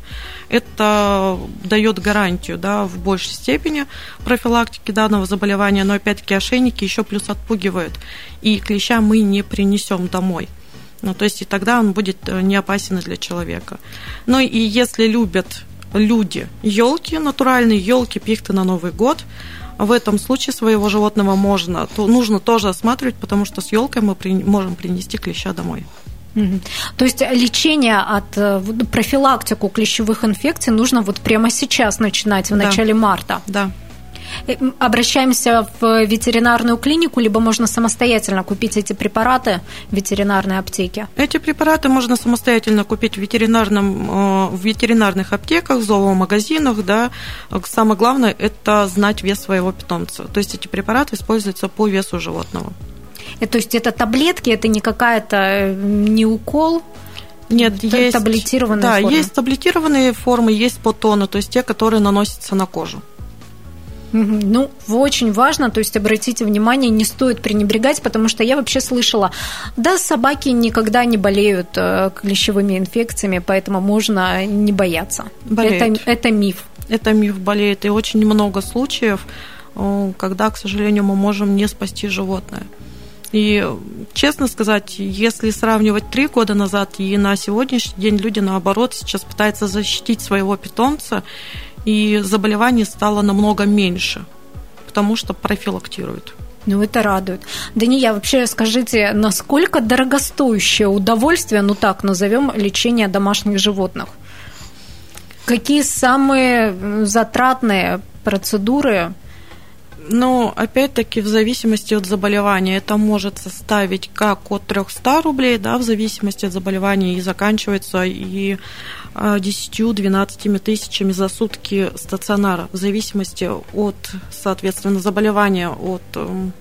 Это 0.50 1.38
дает 1.64 2.00
гарантию 2.00 2.58
да, 2.58 2.86
в 2.86 2.98
большей 2.98 3.34
степени 3.34 3.86
профилактики 4.24 4.92
данного 4.92 5.26
заболевания, 5.26 5.84
но 5.84 5.94
опять-таки 5.94 6.36
ошейники 6.36 6.84
еще 6.84 7.04
плюс 7.04 7.30
отпугивают, 7.30 7.94
и 8.42 8.60
клеща 8.60 9.02
мы 9.02 9.20
не 9.22 9.44
принесем 9.44 10.08
домой. 10.08 10.48
Ну, 11.02 11.14
то 11.14 11.26
есть 11.26 11.42
и 11.42 11.46
тогда 11.46 11.80
он 11.80 11.94
будет 11.94 12.18
э, 12.28 12.42
не 12.42 12.56
опасен 12.56 13.00
для 13.00 13.18
человека. 13.18 13.80
Ну 14.26 14.40
и 14.40 14.60
если 14.60 15.08
любят 15.08 15.64
люди 15.94 16.48
елки, 16.62 17.18
натуральные 17.18 17.80
елки, 17.80 18.20
пихты 18.20 18.54
на 18.54 18.64
Новый 18.64 18.92
год, 18.92 19.24
в 19.78 19.92
этом 19.92 20.20
случае 20.20 20.54
своего 20.54 20.90
животного 20.90 21.36
можно, 21.36 21.88
то 21.96 22.06
нужно 22.06 22.40
тоже 22.40 22.68
осматривать, 22.68 23.16
потому 23.16 23.46
что 23.46 23.62
с 23.62 23.72
елкой 23.72 24.02
мы 24.02 24.14
при, 24.14 24.34
можем 24.34 24.76
принести 24.76 25.18
клеща 25.18 25.54
домой. 25.54 25.86
То 26.98 27.06
есть 27.06 27.22
лечение 27.22 27.98
от 27.98 28.38
э, 28.38 28.62
профилактику 28.92 29.70
клещевых 29.70 30.24
инфекций 30.24 30.72
нужно 30.72 31.02
вот 31.02 31.20
прямо 31.20 31.50
сейчас 31.50 32.00
начинать, 32.00 32.48
в 32.52 32.58
да. 32.58 32.66
начале 32.66 32.94
марта. 32.94 33.42
Да. 33.48 33.72
Э, 34.48 34.56
обращаемся 34.80 35.68
в 35.80 36.06
ветеринарную 36.06 36.78
клинику, 36.78 37.20
либо 37.20 37.40
можно 37.40 37.68
самостоятельно 37.68 38.44
купить 38.44 38.78
эти 38.78 38.94
препараты 38.94 39.62
в 39.90 39.96
ветеринарной 39.96 40.60
аптеке? 40.60 41.08
Эти 41.16 41.38
препараты 41.38 41.90
можно 41.90 42.16
самостоятельно 42.16 42.84
купить 42.84 43.16
в, 43.16 43.22
ветеринарном, 43.22 44.10
э, 44.10 44.56
в 44.56 44.62
ветеринарных 44.62 45.34
аптеках, 45.34 45.80
в 45.80 45.84
зоомагазинах. 45.84 46.84
Да. 46.86 47.12
Самое 47.66 47.98
главное– 47.98 48.36
это 48.40 48.88
знать 48.88 49.24
вес 49.24 49.40
своего 49.40 49.72
питомца. 49.72 50.26
То 50.26 50.38
есть 50.40 50.56
эти 50.56 50.68
препараты 50.68 51.16
используются 51.16 51.68
по 51.68 51.88
весу 51.88 52.20
животного. 52.20 52.74
И, 53.40 53.46
то 53.46 53.58
есть 53.58 53.76
это 53.76 53.92
таблетки, 53.92 54.50
это 54.50 54.68
не 54.68 54.82
какая-то, 54.82 55.38
э, 55.38 55.74
не 55.74 56.26
укол, 56.26 56.82
нет, 57.50 57.84
есть 57.84 58.14
таблетированные 58.14 58.82
да, 58.82 59.00
формы. 59.00 59.18
есть 59.18 59.34
таблетированные 59.34 60.14
формы, 60.14 60.52
есть 60.52 60.80
по 60.80 60.94
тону, 60.94 61.28
то 61.28 61.38
есть 61.38 61.50
те, 61.50 61.64
которые 61.64 62.00
наносятся 62.00 62.56
на 62.56 62.66
кожу. 62.66 63.02
Ну, 64.12 64.72
очень 64.88 65.32
важно, 65.32 65.70
то 65.70 65.80
есть 65.80 65.96
обратите 65.96 66.44
внимание, 66.44 66.90
не 66.90 67.06
стоит 67.06 67.42
пренебрегать, 67.42 68.02
потому 68.02 68.28
что 68.28 68.44
я 68.44 68.56
вообще 68.56 68.82
слышала, 68.82 69.32
да, 69.78 69.98
собаки 69.98 70.50
никогда 70.50 71.06
не 71.06 71.18
болеют 71.18 71.70
э, 71.76 72.10
клещевыми 72.16 72.78
инфекциями, 72.78 73.40
поэтому 73.40 73.82
можно 73.82 74.46
не 74.46 74.72
бояться. 74.72 75.26
Болеют. 75.46 76.00
Это, 76.00 76.12
это 76.12 76.32
миф. 76.32 76.64
Это 76.88 77.14
миф 77.14 77.38
болеет, 77.38 77.86
и 77.86 77.90
очень 77.90 78.26
много 78.26 78.62
случаев, 78.62 79.28
э, 79.76 80.12
когда, 80.18 80.50
к 80.50 80.58
сожалению, 80.58 81.04
мы 81.04 81.16
можем 81.16 81.56
не 81.56 81.68
спасти 81.68 82.08
животное. 82.08 82.64
И, 83.32 83.64
честно 84.14 84.48
сказать, 84.48 84.96
если 84.98 85.52
сравнивать 85.52 86.10
три 86.10 86.28
года 86.28 86.56
назад 86.56 86.96
и 86.98 87.16
на 87.18 87.36
сегодняшний 87.36 88.02
день, 88.02 88.18
люди, 88.18 88.40
наоборот, 88.40 88.96
сейчас 88.96 89.24
пытаются 89.24 89.68
защитить 89.68 90.22
своего 90.22 90.58
питомца, 90.58 91.24
и 91.86 92.20
заболеваний 92.24 92.86
стало 92.86 93.22
намного 93.22 93.66
меньше, 93.66 94.26
потому 94.88 95.16
что 95.16 95.34
профилактируют. 95.34 96.36
Ну, 96.66 96.84
это 96.84 97.02
радует. 97.02 97.42
Да 97.76 97.86
не 97.86 98.00
я 98.00 98.14
вообще 98.14 98.46
скажите, 98.46 99.12
насколько 99.14 99.80
дорогостоящее 99.80 100.88
удовольствие, 100.88 101.62
ну 101.62 101.74
так 101.74 102.04
назовем, 102.04 102.52
лечение 102.56 103.08
домашних 103.08 103.60
животных? 103.60 104.10
Какие 105.46 105.82
самые 105.84 107.06
затратные 107.06 108.02
процедуры 108.24 109.14
но 110.10 110.54
опять-таки 110.56 111.22
в 111.22 111.28
зависимости 111.28 111.94
от 111.94 112.06
заболевания 112.06 112.78
это 112.78 112.98
может 112.98 113.38
составить 113.38 114.10
как 114.14 114.52
от 114.52 114.64
300 114.66 115.22
рублей, 115.22 115.58
да, 115.58 115.78
в 115.78 115.84
зависимости 115.84 116.46
от 116.46 116.54
заболевания, 116.54 117.16
и 117.16 117.22
заканчивается 117.22 118.04
и 118.04 118.58
10-12 119.14 120.56
а, 120.56 120.60
тысячами 120.60 121.12
за 121.12 121.30
сутки 121.30 121.92
стационара, 121.96 122.70
в 122.72 122.78
зависимости 122.78 123.50
от, 123.74 123.96
соответственно, 124.32 125.00
заболевания, 125.00 125.70
от 125.70 126.02
эм, 126.16 126.54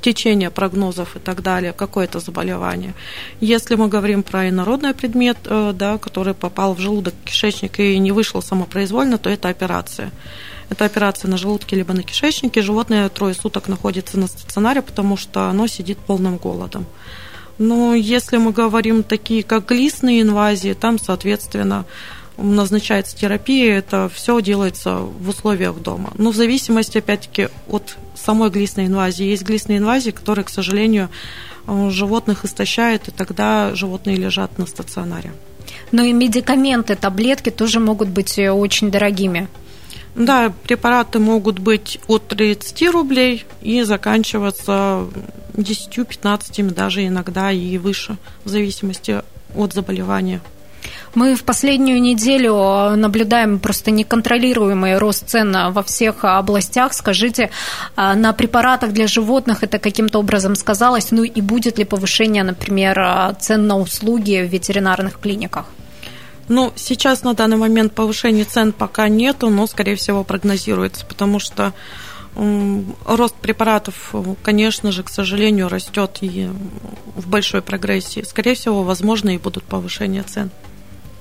течения 0.00 0.50
прогнозов 0.50 1.16
и 1.16 1.18
так 1.18 1.42
далее, 1.42 1.72
какое 1.72 2.04
это 2.04 2.20
заболевание. 2.20 2.94
Если 3.40 3.74
мы 3.74 3.88
говорим 3.88 4.22
про 4.22 4.48
инородный 4.48 4.94
предмет, 4.94 5.38
э, 5.44 5.72
да, 5.74 5.98
который 5.98 6.34
попал 6.34 6.74
в 6.74 6.80
желудок, 6.80 7.14
кишечник 7.24 7.80
и 7.80 7.98
не 7.98 8.12
вышел 8.12 8.42
самопроизвольно, 8.42 9.18
то 9.18 9.30
это 9.30 9.48
операция. 9.48 10.10
Это 10.70 10.84
операция 10.84 11.30
на 11.30 11.36
желудке 11.36 11.76
либо 11.76 11.92
на 11.92 12.02
кишечнике. 12.02 12.62
Животное 12.62 13.08
трое 13.08 13.34
суток 13.34 13.68
находится 13.68 14.18
на 14.18 14.26
стационаре, 14.26 14.82
потому 14.82 15.16
что 15.16 15.48
оно 15.48 15.66
сидит 15.66 15.98
полным 15.98 16.36
голодом. 16.36 16.86
Но 17.58 17.94
если 17.94 18.36
мы 18.36 18.52
говорим 18.52 19.02
такие, 19.02 19.42
как 19.42 19.66
глистные 19.66 20.22
инвазии, 20.22 20.72
там, 20.72 20.98
соответственно, 20.98 21.84
назначается 22.36 23.16
терапия, 23.16 23.78
это 23.78 24.10
все 24.12 24.40
делается 24.40 24.96
в 24.96 25.28
условиях 25.28 25.80
дома. 25.80 26.12
Но 26.18 26.30
в 26.32 26.36
зависимости, 26.36 26.98
опять-таки, 26.98 27.48
от 27.68 27.96
самой 28.16 28.50
глистной 28.50 28.86
инвазии. 28.86 29.24
Есть 29.24 29.44
глистные 29.44 29.78
инвазии, 29.78 30.10
которые, 30.10 30.44
к 30.44 30.48
сожалению, 30.48 31.10
животных 31.66 32.44
истощают, 32.44 33.08
и 33.08 33.10
тогда 33.10 33.74
животные 33.74 34.16
лежат 34.16 34.58
на 34.58 34.66
стационаре. 34.66 35.32
Но 35.92 36.02
и 36.02 36.12
медикаменты, 36.12 36.96
таблетки 36.96 37.50
тоже 37.50 37.80
могут 37.80 38.08
быть 38.08 38.38
э, 38.38 38.50
очень 38.50 38.90
дорогими. 38.90 39.48
Да, 40.14 40.52
препараты 40.62 41.18
могут 41.18 41.58
быть 41.58 41.98
от 42.06 42.28
30 42.28 42.90
рублей 42.90 43.44
и 43.62 43.82
заканчиваться 43.82 45.06
10-15, 45.54 46.70
даже 46.70 47.06
иногда 47.06 47.50
и 47.50 47.78
выше, 47.78 48.16
в 48.44 48.48
зависимости 48.48 49.22
от 49.56 49.72
заболевания. 49.72 50.40
Мы 51.14 51.34
в 51.36 51.44
последнюю 51.44 52.00
неделю 52.00 52.96
наблюдаем 52.96 53.58
просто 53.58 53.90
неконтролируемый 53.90 54.98
рост 54.98 55.28
цен 55.28 55.56
во 55.72 55.82
всех 55.82 56.24
областях. 56.24 56.92
Скажите, 56.92 57.50
а, 57.96 58.14
на 58.14 58.32
препаратах 58.32 58.92
для 58.92 59.06
животных 59.06 59.62
это 59.62 59.78
каким-то 59.78 60.18
образом 60.18 60.56
сказалось? 60.56 61.12
Ну 61.12 61.22
и 61.22 61.40
будет 61.40 61.78
ли 61.78 61.84
повышение, 61.84 62.42
например, 62.42 63.34
цен 63.38 63.66
на 63.66 63.78
услуги 63.78 64.42
в 64.42 64.52
ветеринарных 64.52 65.20
клиниках? 65.20 65.66
Ну, 66.48 66.72
сейчас 66.76 67.22
на 67.22 67.34
данный 67.34 67.56
момент 67.56 67.94
повышения 67.94 68.44
цен 68.44 68.72
пока 68.72 69.08
нету, 69.08 69.50
но, 69.50 69.66
скорее 69.66 69.96
всего, 69.96 70.24
прогнозируется, 70.24 71.06
потому 71.06 71.38
что 71.38 71.72
Рост 72.36 73.36
препаратов, 73.36 74.12
конечно 74.42 74.90
же, 74.90 75.04
к 75.04 75.08
сожалению, 75.08 75.68
растет 75.68 76.18
и 76.20 76.50
в 77.14 77.28
большой 77.28 77.62
прогрессии. 77.62 78.22
Скорее 78.22 78.54
всего, 78.54 78.82
возможно, 78.82 79.30
и 79.30 79.38
будут 79.38 79.62
повышения 79.62 80.24
цен. 80.24 80.50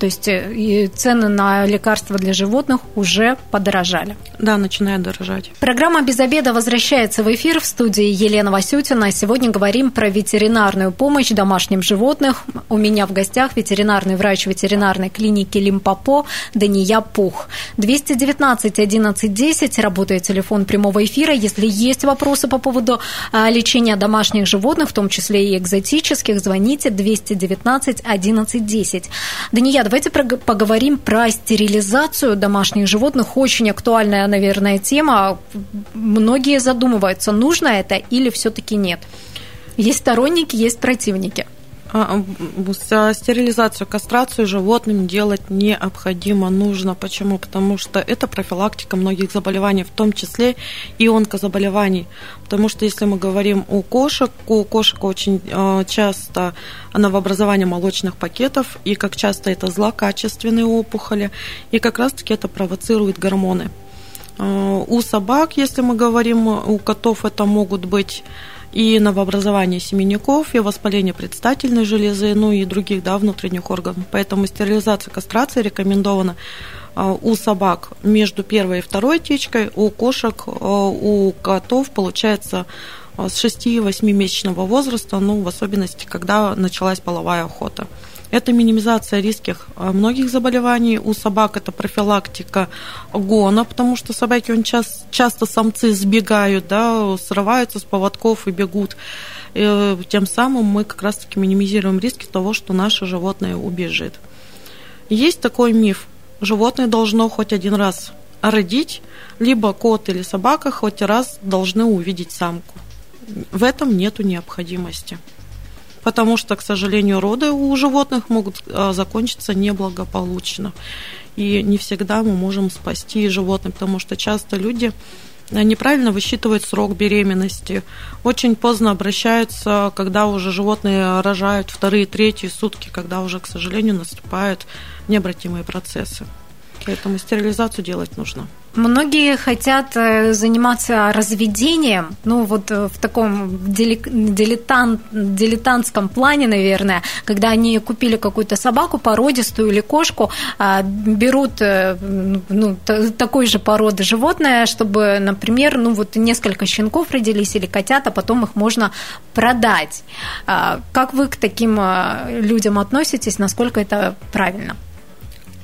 То 0.04 0.08
есть 0.08 0.28
э, 0.28 0.90
цены 0.94 1.30
на 1.30 1.66
лекарства 1.66 2.18
для 2.18 2.34
животных 2.34 2.82
уже 2.96 3.38
подорожали. 3.52 4.18
Да, 4.38 4.58
начинает 4.58 5.02
дорожать. 5.02 5.50
Программа 5.62 6.02
«Без 6.02 6.20
обеда» 6.20 6.52
возвращается 6.52 7.24
в 7.24 7.34
эфир 7.34 7.62
в 7.62 7.66
студии 7.66 8.04
Елена 8.04 8.52
Васютина. 8.52 9.14
Сегодня 9.14 9.50
говорим 9.50 9.92
про 9.92 10.10
ветеринарную 10.10 10.92
помощь 10.92 11.30
домашним 11.30 11.82
животным. 11.82 12.36
У 12.68 12.76
меня 12.76 13.08
в 13.08 13.14
гостях 13.14 13.56
ветеринарный 13.56 14.18
врач 14.18 14.46
ветеринарной 14.46 15.08
клиники 15.08 15.58
Лимпопо 15.58 16.26
Дания 16.54 17.00
Пух. 17.00 17.48
219 17.78 18.80
11 18.80 19.34
10 19.34 19.80
работает 19.80 20.24
телефон 20.24 20.66
прямого 20.66 21.06
эфира. 21.06 21.32
Если 21.34 21.66
есть 21.66 22.04
вопросы 22.04 22.50
по 22.50 22.58
поводу 22.58 23.00
а, 23.32 23.50
лечения 23.50 23.96
домашних 23.96 24.48
животных, 24.48 24.90
в 24.90 24.94
том 24.94 25.08
числе 25.08 25.54
и 25.54 25.58
экзотических, 25.58 26.42
звоните 26.42 26.90
219 26.90 28.02
11 28.04 28.66
10. 28.66 29.10
Дания, 29.54 29.93
Давайте 29.94 30.10
поговорим 30.10 30.98
про 30.98 31.30
стерилизацию 31.30 32.36
домашних 32.36 32.88
животных. 32.88 33.38
Очень 33.38 33.70
актуальная, 33.70 34.26
наверное, 34.26 34.80
тема. 34.80 35.38
Многие 35.94 36.60
задумываются, 36.60 37.32
нужно 37.32 37.68
это 37.68 38.02
или 38.10 38.32
все-таки 38.32 38.76
нет. 38.76 39.00
Есть 39.78 40.00
сторонники, 40.00 40.56
есть 40.56 40.80
противники. 40.80 41.46
А, 41.96 42.24
а, 42.92 43.14
стерилизацию, 43.14 43.86
кастрацию 43.86 44.48
животным 44.48 45.06
делать 45.06 45.52
необходимо, 45.52 46.50
нужно. 46.50 46.96
Почему? 46.96 47.38
Потому 47.38 47.78
что 47.78 48.00
это 48.00 48.28
профилактика 48.28 48.98
многих 48.98 49.32
заболеваний, 49.32 49.84
в 49.84 49.92
том 49.92 50.12
числе 50.12 50.56
и 50.98 51.08
онкозаболеваний. 51.08 52.08
Потому 52.46 52.68
что 52.68 52.86
если 52.86 53.06
мы 53.06 53.18
говорим 53.18 53.64
у 53.68 53.84
кошек, 53.84 54.32
у 54.48 54.64
кошек 54.64 55.04
очень 55.04 55.40
а, 55.52 55.84
часто 55.84 56.56
новообразование 56.96 57.68
молочных 57.68 58.16
пакетов, 58.16 58.80
и 58.86 58.96
как 58.96 59.16
часто 59.16 59.52
это 59.52 59.68
злокачественные 59.68 60.66
опухоли, 60.66 61.30
и 61.70 61.78
как 61.78 62.00
раз-таки 62.00 62.34
это 62.34 62.48
провоцирует 62.48 63.20
гормоны. 63.20 63.70
У 64.40 65.00
собак, 65.04 65.58
если 65.58 65.82
мы 65.82 65.96
говорим, 65.96 66.48
у 66.48 66.80
котов 66.80 67.24
это 67.24 67.46
могут 67.46 67.86
быть 67.86 68.24
и 68.74 69.00
новообразование 69.00 69.80
семенников, 69.80 70.56
и 70.56 70.60
воспаление 70.60 71.14
предстательной 71.14 71.86
железы, 71.86 72.34
ну 72.34 72.52
и 72.52 72.66
других 72.66 73.04
да, 73.04 73.18
внутренних 73.18 73.70
органов. 73.70 74.04
Поэтому 74.12 74.48
стерилизация, 74.48 75.12
кастрация 75.12 75.62
рекомендована 75.62 76.36
а, 76.96 77.14
у 77.14 77.36
собак 77.36 77.92
между 78.02 78.44
первой 78.44 78.80
и 78.80 78.82
второй 78.82 79.20
течкой, 79.20 79.70
у 79.76 79.90
кошек, 79.90 80.44
а, 80.48 80.88
у 80.88 81.32
котов 81.34 81.92
получается 81.92 82.66
а, 83.16 83.30
с 83.30 83.46
6-8 83.46 84.12
месячного 84.12 84.66
возраста, 84.66 85.20
ну, 85.20 85.42
в 85.42 85.48
особенности, 85.48 86.06
когда 86.10 86.56
началась 86.56 87.00
половая 87.00 87.46
охота. 87.46 87.88
Это 88.34 88.52
минимизация 88.52 89.20
рисков 89.20 89.68
а, 89.76 89.92
многих 89.92 90.28
заболеваний. 90.28 90.98
У 90.98 91.14
собак 91.14 91.56
это 91.56 91.72
профилактика 91.72 92.68
гона, 93.14 93.64
потому 93.64 93.96
что 93.96 94.12
собаки 94.12 94.50
он 94.50 94.64
часто, 94.64 95.06
часто 95.12 95.46
самцы 95.46 95.94
сбегают, 95.94 96.68
да, 96.68 97.16
срываются 97.18 97.78
с 97.78 97.84
поводков 97.84 98.48
и 98.48 98.52
бегут. 98.52 98.98
И 99.54 99.62
э, 99.64 99.98
тем 100.10 100.26
самым 100.26 100.66
мы 100.66 100.84
как 100.84 101.04
раз-таки 101.04 101.40
минимизируем 101.40 102.00
риски 102.00 102.26
того, 102.26 102.54
что 102.54 102.74
наше 102.74 103.06
животное 103.06 103.56
убежит. 103.56 104.16
Есть 105.10 105.40
такой 105.40 105.72
миф. 105.72 106.08
Животное 106.42 106.88
должно 106.88 107.30
хоть 107.30 107.54
один 107.54 107.76
раз 107.76 108.14
родить, 108.42 109.04
либо 109.38 109.74
кот 109.74 110.10
или 110.10 110.24
собака 110.24 110.72
хоть 110.72 111.04
раз 111.04 111.38
должны 111.44 111.84
увидеть 111.84 112.32
самку. 112.32 112.74
В 113.52 113.64
этом 113.64 113.96
нет 113.96 114.18
необходимости 114.18 115.20
потому 116.04 116.38
что, 116.38 116.56
к 116.56 116.62
сожалению, 116.62 117.20
роды 117.20 117.52
у 117.52 117.76
животных 117.76 118.30
могут 118.30 118.64
а, 118.68 118.94
закончиться 118.94 119.54
неблагополучно. 119.54 120.74
И 121.36 121.64
не 121.64 121.78
всегда 121.78 122.22
мы 122.22 122.34
можем 122.34 122.70
спасти 122.70 123.28
животных, 123.28 123.74
потому 123.74 124.00
что 124.00 124.16
часто 124.16 124.56
люди 124.56 124.92
неправильно 125.52 126.12
высчитывают 126.12 126.64
срок 126.64 126.96
беременности, 126.96 127.84
очень 128.24 128.56
поздно 128.56 128.92
обращаются, 128.92 129.92
когда 129.96 130.28
уже 130.28 130.52
животные 130.52 131.22
рожают 131.22 131.70
вторые, 131.70 132.06
третьи 132.06 132.48
сутки, 132.48 132.90
когда 132.92 133.22
уже, 133.22 133.40
к 133.40 133.48
сожалению, 133.48 133.96
наступают 133.96 134.66
необратимые 135.08 135.64
процессы. 135.64 136.26
Поэтому 136.86 137.18
стерилизацию 137.18 137.86
делать 137.86 138.18
нужно. 138.18 138.48
Многие 138.76 139.38
хотят 139.38 139.96
э, 139.96 140.34
заниматься 140.34 141.12
разведением, 141.14 142.16
ну 142.26 142.44
вот 142.44 142.72
э, 142.72 142.88
в 142.88 142.98
таком 142.98 143.72
дилетант, 143.72 145.02
дилетантском 145.12 146.10
плане, 146.10 146.48
наверное, 146.48 147.04
когда 147.24 147.50
они 147.52 147.78
купили 147.80 148.18
какую-то 148.18 148.56
собаку 148.56 148.98
породистую 148.98 149.70
или 149.70 149.82
кошку, 149.82 150.32
а, 150.58 150.82
берут 150.82 151.62
э, 151.62 151.96
ну, 152.50 152.76
такой 153.18 153.46
же 153.46 153.60
породы 153.60 154.04
животное, 154.04 154.66
чтобы, 154.66 155.20
например, 155.22 155.78
ну 155.78 155.94
вот 155.94 156.16
несколько 156.16 156.66
щенков 156.66 157.12
родились 157.12 157.56
или 157.56 157.68
котят, 157.68 158.08
а 158.08 158.12
потом 158.12 158.44
их 158.44 158.56
можно 158.56 158.92
продать. 159.36 160.04
А, 160.48 160.80
как 160.92 161.14
вы 161.14 161.28
к 161.28 161.36
таким 161.36 161.80
людям 162.42 162.80
относитесь, 162.80 163.38
насколько 163.38 163.80
это 163.80 164.16
правильно? 164.32 164.76